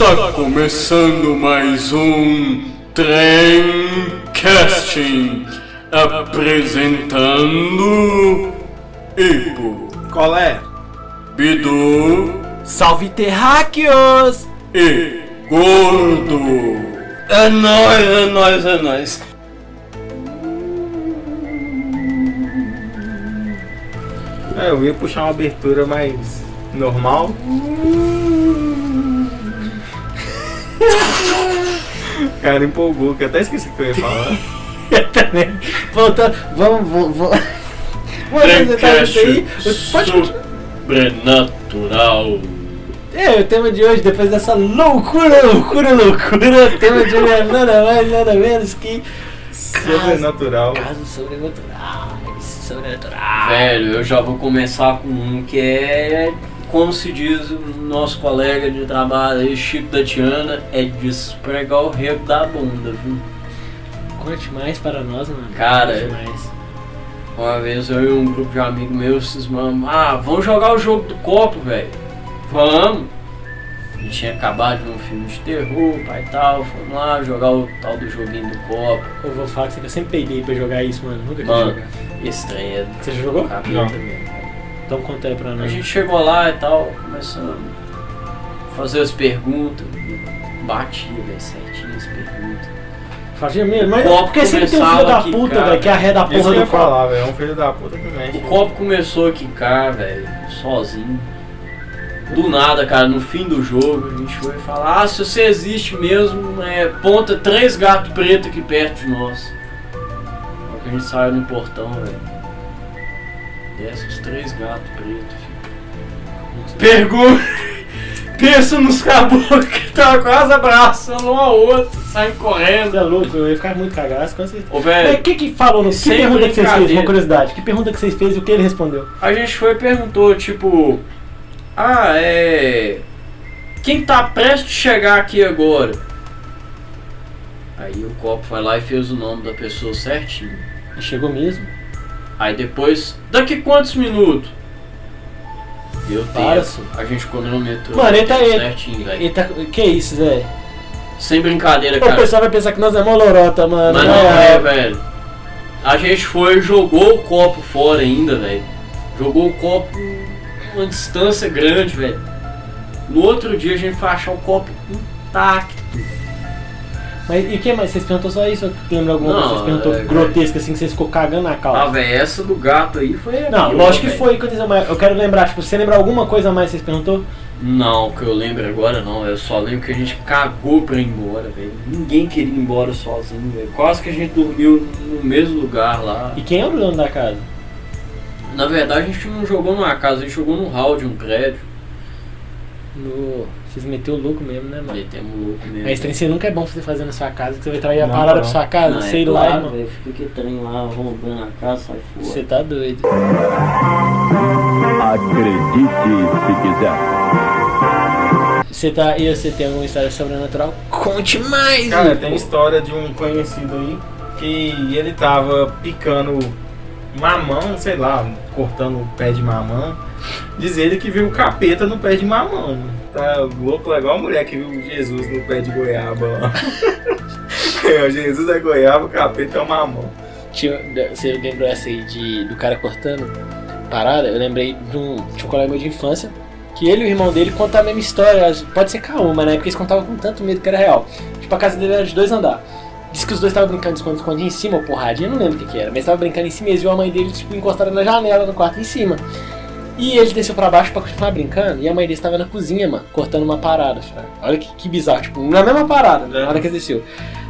Está 0.00 0.32
começando 0.32 1.34
mais 1.34 1.92
um 1.92 2.62
Trem 2.94 4.22
Casting 4.32 5.44
apresentando 5.90 7.02
Ipo, 9.16 9.88
Colé, 10.12 10.60
Bidu 11.36 12.32
Salve 12.62 13.08
terráqueos! 13.08 14.46
e 14.72 15.20
Gordo. 15.50 16.40
É 17.28 17.48
nóis, 17.48 18.08
é 18.08 18.26
nóis, 18.26 18.64
é 18.64 18.80
nóis. 18.80 19.20
é, 24.58 24.70
eu 24.70 24.84
ia 24.84 24.94
puxar 24.94 25.22
uma 25.24 25.30
abertura 25.30 25.86
mais 25.86 26.42
normal. 26.74 27.30
Cara 32.42 32.64
empolgou, 32.64 33.14
que 33.14 33.24
eu 33.24 33.28
até 33.28 33.40
esqueci 33.40 33.68
o 33.68 33.72
que 33.72 33.82
eu 33.82 33.86
ia 33.86 33.94
falar. 33.94 34.36
Eu 34.90 35.06
também. 35.10 35.50
Voltando, 35.92 36.34
vamos, 36.56 36.88
vamos, 36.88 37.16
vamos. 37.16 37.38
Isso 39.02 39.18
aí. 39.18 39.46
Pode 39.92 40.32
Sobrenatural. 40.88 42.40
É, 43.12 43.40
o 43.40 43.44
tema 43.44 43.70
de 43.70 43.84
hoje, 43.84 44.00
depois 44.00 44.30
dessa 44.30 44.54
loucura, 44.54 45.44
loucura, 45.44 45.92
loucura, 45.92 46.66
o 46.74 46.78
tema 46.78 47.04
de 47.04 47.14
hoje 47.14 47.32
é 47.32 47.44
nada 47.44 47.84
mais, 47.84 48.10
nada 48.10 48.34
menos 48.34 48.74
que 48.74 49.02
Sobrenatural. 49.52 50.72
casos 50.74 51.08
sobrenaturais, 51.08 52.44
sobrenaturais. 52.66 53.48
Velho, 53.48 53.92
eu 53.94 54.04
já 54.04 54.20
vou 54.20 54.38
começar 54.38 54.98
com 54.98 55.08
um 55.08 55.42
que 55.42 55.58
é, 55.58 56.32
como 56.70 56.92
se 56.92 57.12
diz 57.12 57.50
o 57.50 57.58
nosso 57.80 58.18
colega 58.20 58.70
de 58.70 58.84
trabalho 58.84 59.40
aí, 59.40 59.56
Chico 59.56 59.88
da 59.90 60.04
Tiana, 60.04 60.62
é 60.72 60.84
de 60.84 61.08
esfregar 61.08 61.82
o 61.82 61.90
rego 61.90 62.24
da 62.26 62.44
bunda, 62.46 62.92
viu? 63.04 63.16
Conte 64.24 64.50
mais 64.52 64.78
para 64.78 65.02
nós, 65.02 65.28
mano. 65.28 65.48
Cara, 65.56 65.92
Conte 65.92 66.12
mais. 66.12 66.50
Uma 67.36 67.60
vez 67.60 67.88
eu 67.88 68.02
e 68.04 68.12
um 68.12 68.32
grupo 68.32 68.50
de 68.50 68.58
amigos 68.58 68.96
meus 68.96 69.30
cismamos, 69.30 69.88
ah, 69.88 70.16
vamos 70.16 70.44
jogar 70.44 70.74
o 70.74 70.78
jogo 70.78 71.04
do 71.08 71.14
copo, 71.16 71.58
velho. 71.60 71.88
Vamos! 72.50 73.04
A 73.94 74.00
gente 74.00 74.10
tinha 74.18 74.32
acabado 74.32 74.78
de 74.78 74.84
ver 74.84 74.90
um 74.90 74.98
filme 74.98 75.26
de 75.26 75.38
terror, 75.40 75.98
pai 76.06 76.24
e 76.26 76.30
tal, 76.30 76.64
fomos 76.64 76.92
lá 76.94 77.22
jogar 77.22 77.50
o 77.52 77.68
tal 77.80 77.96
do 77.96 78.08
joguinho 78.08 78.48
do 78.50 78.58
copo. 78.68 79.04
Eu 79.24 79.32
vou 79.34 79.46
falar 79.46 79.68
que 79.68 79.74
você 79.74 79.80
que 79.80 79.86
eu 79.86 79.90
sempre 79.90 80.20
peguei 80.20 80.42
pra 80.42 80.54
jogar 80.54 80.82
isso, 80.84 81.04
mano. 81.04 81.18
Nunca 81.24 81.36
quis 81.36 81.46
Mano, 81.46 81.70
jogar. 81.72 81.86
esse 82.24 82.46
trem 82.48 82.66
é 82.76 82.86
Você 83.00 83.12
já 83.12 83.22
jogou? 83.22 83.48
Não. 83.48 83.86
mesmo. 83.86 84.17
Então 84.88 85.02
conta 85.02 85.28
aí 85.28 85.34
pra 85.36 85.50
A 85.50 85.54
nós. 85.54 85.70
gente 85.70 85.84
chegou 85.86 86.18
lá 86.24 86.48
e 86.48 86.54
tal, 86.54 86.90
começando 87.04 87.58
a 88.72 88.74
fazer 88.74 89.00
as 89.02 89.10
perguntas, 89.10 89.86
batia, 90.62 91.10
velho, 91.12 91.38
certinho 91.38 91.94
as 91.94 92.06
perguntas. 92.06 92.68
Fazia 93.36 93.66
mesmo, 93.66 93.90
mas 93.90 94.06
O 94.06 94.08
copo 94.08 94.24
porque 94.24 94.46
sempre 94.46 94.66
tem 94.70 94.82
um 94.82 94.86
filho 94.86 95.06
da 95.06 95.20
puta, 95.20 95.64
velho, 95.66 95.80
que 95.80 95.88
arreda 95.90 96.22
a 96.22 96.24
Isso 96.24 96.32
que 96.32 96.38
porra 96.38 96.48
eu 96.48 96.54
ia 96.54 96.64
do 96.64 96.70
copo. 96.70 96.82
falar, 96.82 97.06
velho. 97.08 97.20
É 97.20 97.28
um 97.28 97.34
filho 97.34 97.54
da 97.54 97.70
puta 97.72 97.98
que 97.98 98.08
mexe. 98.10 98.38
O 98.38 98.40
copo 98.40 98.74
começou 98.76 99.28
a 99.28 99.32
quicar, 99.32 99.92
velho, 99.92 100.26
sozinho. 100.62 101.20
Do 102.34 102.48
nada, 102.48 102.86
cara, 102.86 103.06
no 103.06 103.20
fim 103.20 103.44
do 103.44 103.62
jogo, 103.62 104.10
a 104.14 104.18
gente 104.18 104.34
foi 104.38 104.54
falar, 104.60 105.02
ah, 105.02 105.06
se 105.06 105.22
você 105.22 105.42
existe 105.44 105.96
mesmo, 105.98 106.62
é, 106.62 106.86
ponta 106.86 107.36
três 107.36 107.76
gatos 107.76 108.10
pretos 108.12 108.48
aqui 108.48 108.62
perto 108.62 109.00
de 109.00 109.08
nós. 109.08 109.52
Só 109.92 110.78
que 110.82 110.88
a 110.88 110.92
gente 110.92 111.04
saiu 111.04 111.32
no 111.34 111.42
portão, 111.46 111.92
velho. 111.92 112.27
Desce 113.78 114.06
os 114.06 114.18
três 114.18 114.52
gatos 114.52 114.88
pretos, 114.96 115.36
filho. 115.36 116.78
Pergunta. 116.78 117.42
Pensa 118.38 118.80
nos 118.80 119.02
caboclos 119.02 119.64
que 119.64 119.90
tava 119.90 120.22
quase 120.22 120.52
abraçando 120.52 121.26
um 121.26 121.36
ao 121.36 121.58
outro, 121.58 122.00
saem 122.02 122.30
Você 122.30 122.38
correndo. 122.38 122.96
é 122.96 123.00
louco, 123.00 123.36
eu 123.36 123.48
ia 123.48 123.56
ficar 123.56 123.74
muito 123.74 123.92
cagado, 123.92 124.32
com 124.36 124.46
certeza. 124.46 124.66
Ô, 124.70 124.80
velho, 124.80 125.18
o 125.18 125.22
que 125.22 125.34
que 125.34 125.54
falou 125.54 125.82
no... 125.82 125.90
Que 125.90 126.08
pergunta 126.08 126.48
que 126.48 126.54
vocês 126.54 126.70
fez? 126.70 126.90
Uma 126.92 127.04
curiosidade. 127.04 127.54
Que 127.54 127.62
pergunta 127.62 127.92
que 127.92 127.98
vocês 127.98 128.14
fez 128.14 128.36
e 128.36 128.38
o 128.38 128.42
que 128.42 128.52
ele 128.52 128.62
respondeu? 128.62 129.08
A 129.20 129.32
gente 129.32 129.56
foi 129.56 129.72
e 129.72 129.74
perguntou, 129.74 130.36
tipo, 130.36 131.00
ah, 131.76 132.12
é. 132.16 133.00
Quem 133.82 134.04
tá 134.04 134.22
prestes 134.22 134.66
a 134.66 134.72
chegar 134.72 135.18
aqui 135.18 135.44
agora? 135.44 135.92
Aí 137.76 138.04
o 138.04 138.10
copo 138.20 138.44
foi 138.44 138.60
lá 138.60 138.78
e 138.78 138.80
fez 138.80 139.10
o 139.10 139.16
nome 139.16 139.42
da 139.42 139.52
pessoa 139.52 139.92
certinho. 139.94 140.56
E 140.96 141.02
chegou 141.02 141.28
mesmo? 141.32 141.66
Aí 142.38 142.54
depois, 142.54 143.16
daqui 143.30 143.56
quantos 143.62 143.94
minutos? 143.94 144.50
Tempo. 146.08 146.64
senhor. 146.64 146.88
A 146.96 147.04
gente 147.04 147.26
cronometrou. 147.26 147.96
Mano, 147.96 148.16
ele 148.16 148.26
tá- 148.26 148.40
ele- 148.40 148.58
certinho, 148.58 149.04
velho. 149.04 149.20
Ele 149.22 149.30
tá... 149.30 149.44
Que 149.70 149.82
isso, 149.82 150.16
Zé? 150.16 150.42
Sem 151.18 151.40
brincadeira, 151.42 151.98
O 151.98 152.00
cara. 152.00 152.14
pessoal 152.16 152.40
vai 152.42 152.50
pensar 152.50 152.72
que 152.72 152.80
nós 152.80 152.94
é 152.94 153.02
molorota, 153.02 153.66
mano. 153.66 153.98
Mas 153.98 154.08
não 154.08 154.14
é, 154.14 154.58
velho. 154.58 155.00
A 155.84 155.96
gente 155.96 156.24
foi, 156.26 156.60
jogou 156.62 157.16
o 157.16 157.18
copo 157.24 157.60
fora 157.60 158.00
ainda, 158.00 158.36
velho. 158.36 158.62
Jogou 159.18 159.48
o 159.48 159.52
copo 159.54 159.98
uma 160.74 160.86
distância 160.86 161.48
grande, 161.48 161.94
velho. 161.96 162.20
No 163.10 163.20
outro 163.22 163.56
dia 163.58 163.74
a 163.74 163.76
gente 163.76 163.96
foi 163.96 164.08
achar 164.08 164.30
o 164.32 164.38
copo 164.38 164.70
intacto. 165.28 165.74
Mas 167.28 167.52
e 167.52 167.56
o 167.56 167.58
que 167.58 167.72
mais? 167.74 167.90
Vocês 167.90 168.04
perguntou 168.04 168.30
só 168.30 168.48
isso? 168.48 168.64
Ou 168.66 168.72
lembra 168.90 169.12
alguma 169.12 169.32
Não, 169.34 169.40
coisa 169.40 169.54
que 169.54 169.60
vocês 169.60 169.82
perguntou 169.82 169.94
é, 169.94 170.04
grotesca 170.04 170.58
assim 170.58 170.72
que 170.72 170.78
vocês 170.78 170.92
ficou 170.92 171.08
cagando 171.08 171.42
na 171.42 171.52
Ah, 171.52 171.56
calça? 171.56 171.92
velho, 171.92 172.14
essa 172.22 172.42
do 172.42 172.54
gato 172.54 172.98
aí 173.00 173.12
foi. 173.14 173.34
não, 173.50 173.70
pior, 173.70 173.74
lógico 173.74 174.00
que 174.06 174.06
velho. 174.06 174.18
foi, 174.18 174.36
coisa 174.38 174.66
mais. 174.66 174.88
Eu 174.88 174.96
quero 174.96 175.14
lembrar, 175.14 175.48
tipo, 175.48 175.60
você 175.62 175.76
lembra 175.76 175.96
alguma 175.96 176.26
coisa 176.26 176.48
a 176.48 176.52
mais 176.52 176.66
que 176.70 176.78
vocês 176.78 176.82
perguntou? 176.82 177.22
Não, 177.60 178.12
que 178.12 178.22
eu 178.22 178.32
lembro 178.32 178.66
agora 178.66 179.02
não. 179.02 179.26
Eu 179.26 179.36
só 179.36 179.58
lembro 179.58 179.80
que 179.84 179.92
a 179.92 179.94
gente 179.94 180.16
cagou 180.24 180.82
pra 180.82 180.96
ir 180.96 181.06
embora, 181.08 181.48
velho. 181.50 181.72
Ninguém 181.86 182.26
queria 182.28 182.52
ir 182.54 182.56
embora 182.58 182.94
sozinho, 182.94 183.50
velho. 183.54 183.68
Quase 183.74 184.00
que 184.00 184.08
a 184.08 184.12
gente 184.12 184.32
dormiu 184.32 184.86
no 185.06 185.22
mesmo 185.24 185.60
lugar 185.60 186.02
lá. 186.02 186.32
E 186.36 186.40
quem 186.40 186.60
é 186.60 186.66
o 186.66 186.70
dono 186.70 186.96
da 186.96 187.08
casa? 187.08 187.36
Na 188.54 188.66
verdade, 188.66 189.00
a 189.00 189.12
gente 189.12 189.28
não 189.28 189.44
jogou 189.44 189.74
numa 189.74 189.94
casa, 189.96 190.18
a 190.18 190.20
gente 190.20 190.32
jogou 190.34 190.56
no 190.56 190.68
hall 190.68 190.96
de 190.96 191.04
um 191.04 191.14
prédio. 191.16 191.60
No... 192.96 193.46
Vocês 193.68 193.84
meteu 193.84 194.14
o 194.14 194.16
louco 194.16 194.42
mesmo, 194.42 194.68
né, 194.70 194.80
mano? 194.80 194.94
Metemos 194.94 195.30
louco 195.46 195.66
mesmo. 195.66 195.88
Mas 195.88 196.00
trem 196.00 196.14
você 196.14 196.26
nunca 196.26 196.48
é 196.48 196.50
bom 196.50 196.66
você 196.66 196.80
fazer 196.80 197.04
na 197.04 197.12
sua 197.12 197.30
casa, 197.30 197.58
que 197.58 197.64
você 197.64 197.70
vai 197.70 197.80
trair 197.80 198.00
a 198.00 198.08
parada 198.08 198.34
não. 198.34 198.40
pra 198.40 198.44
sua 198.44 198.66
casa, 198.66 198.94
Não, 198.94 199.02
sei 199.02 199.24
é 199.24 199.30
lá, 199.30 199.46
claro, 199.46 199.68
velho. 199.70 199.88
Fica 199.88 200.12
que 200.12 200.28
trem 200.30 200.60
lá 200.62 200.82
rondando 200.86 201.42
a 201.44 201.48
casa, 201.60 201.82
sai 201.82 201.96
fora. 202.14 202.26
Você 202.26 202.42
tá 202.42 202.62
doido. 202.62 203.02
Acredite 205.00 205.94
se 206.46 206.54
quiser. 206.62 206.92
Você 208.70 208.90
tá. 208.90 209.18
E 209.18 209.34
você 209.34 209.50
tem 209.50 209.66
alguma 209.66 209.84
história 209.84 210.10
sobrenatural? 210.10 210.74
Conte 210.90 211.38
mais! 211.38 211.88
Cara, 211.88 212.16
tem 212.16 212.34
história 212.34 212.80
de 212.80 212.92
um 212.92 213.12
conhecido 213.12 213.74
aí 213.74 213.98
que 214.38 214.96
ele 214.96 215.12
tava 215.12 215.74
picando 215.82 216.38
mamão, 217.18 217.76
sei 217.76 217.96
lá, 217.96 218.24
cortando 218.54 219.00
o 219.00 219.08
pé 219.16 219.32
de 219.32 219.42
mamão. 219.42 219.96
Diz 220.58 220.78
ele 220.78 220.96
que 220.96 221.10
viu 221.10 221.28
o 221.28 221.30
capeta 221.30 221.86
no 221.86 221.98
pé 221.98 222.16
de 222.16 222.24
mamão. 222.24 222.78
Tá 223.12 223.36
louco, 223.62 223.90
legal 223.90 224.16
a 224.16 224.18
mulher 224.18 224.44
que 224.44 224.56
viu 224.56 224.82
Jesus 224.82 225.30
no 225.30 225.40
pé 225.44 225.60
de 225.60 225.70
goiaba 225.70 226.26
lá. 226.26 226.52
Jesus 228.10 228.48
é 228.48 228.58
goiaba, 228.58 229.06
o 229.06 229.08
capeta 229.08 229.58
é 229.58 229.60
o 229.62 229.68
mamão. 229.68 230.10
Tinha- 230.52 230.78
você 231.14 231.32
lembrou 231.32 231.68
essa 231.68 231.88
aí 231.88 232.04
de, 232.04 232.44
do 232.44 232.56
cara 232.56 232.76
cortando 232.76 233.30
parada? 233.90 234.28
Eu 234.28 234.38
lembrei 234.38 234.74
de 234.90 234.96
um, 234.96 235.16
de 235.34 235.44
um 235.44 235.48
colega 235.48 235.70
meu 235.70 235.78
de 235.78 235.88
infância 235.88 236.30
que 236.76 236.88
ele 236.88 237.02
e 237.02 237.06
o 237.06 237.08
irmão 237.08 237.32
dele 237.32 237.50
contam 237.52 237.80
a 237.80 237.84
mesma 237.84 238.00
história. 238.00 238.52
Pode 238.74 238.90
ser 238.90 239.00
caô, 239.00 239.32
mas 239.34 239.46
na 239.46 239.52
época 239.52 239.64
eles 239.68 239.74
contavam 239.74 240.04
com 240.04 240.16
tanto 240.16 240.44
medo 240.44 240.60
que 240.60 240.68
era 240.68 240.78
real. 240.78 241.06
Tipo, 241.40 241.54
a 241.54 241.58
casa 241.58 241.76
dele 241.78 241.92
era 241.94 242.04
de 242.04 242.14
dois 242.14 242.30
andares. 242.30 242.60
Diz 243.10 243.24
que 243.24 243.32
os 243.32 243.40
dois 243.40 243.50
estavam 243.52 243.70
brincando 243.70 243.94
de 243.94 244.00
esconde-esconde 244.00 244.42
em 244.44 244.50
cima, 244.50 244.76
ou 244.76 244.82
porradinha, 244.84 245.28
eu 245.28 245.32
não 245.32 245.38
lembro 245.38 245.56
o 245.56 245.58
que, 245.58 245.72
que 245.72 245.78
era, 245.78 245.88
mas 245.90 246.00
estavam 246.00 246.20
brincando 246.20 246.46
em 246.46 246.50
cima 246.50 246.68
e 246.68 246.76
viu 246.76 246.90
a 246.90 246.94
mãe 246.96 247.10
dele 247.10 247.32
tipo, 247.32 247.56
encostada 247.56 247.90
na 247.90 248.04
janela 248.04 248.44
do 248.44 248.52
quarto 248.52 248.78
em 248.78 248.84
cima. 248.84 249.16
E 249.98 250.16
ele 250.16 250.32
desceu 250.32 250.54
pra 250.54 250.70
baixo 250.70 250.92
pra 250.92 251.02
continuar 251.02 251.30
brincando, 251.32 251.82
e 251.82 251.88
a 251.88 251.92
mãe 251.94 252.06
dele 252.06 252.14
estava 252.14 252.38
na 252.38 252.44
cozinha, 252.44 252.88
mano, 252.88 253.04
cortando 253.12 253.42
uma 253.42 253.58
parada. 253.58 254.00
sabe? 254.00 254.26
Olha 254.42 254.56
que, 254.56 254.72
que 254.76 254.88
bizarro, 254.88 255.22
tipo, 255.22 255.42
na 255.42 255.62
mesma 255.62 255.84
parada, 255.86 256.26
na 256.26 256.48
hora 256.48 256.60
que 256.60 256.68
eles 256.68 256.72
desceu. 256.80 257.02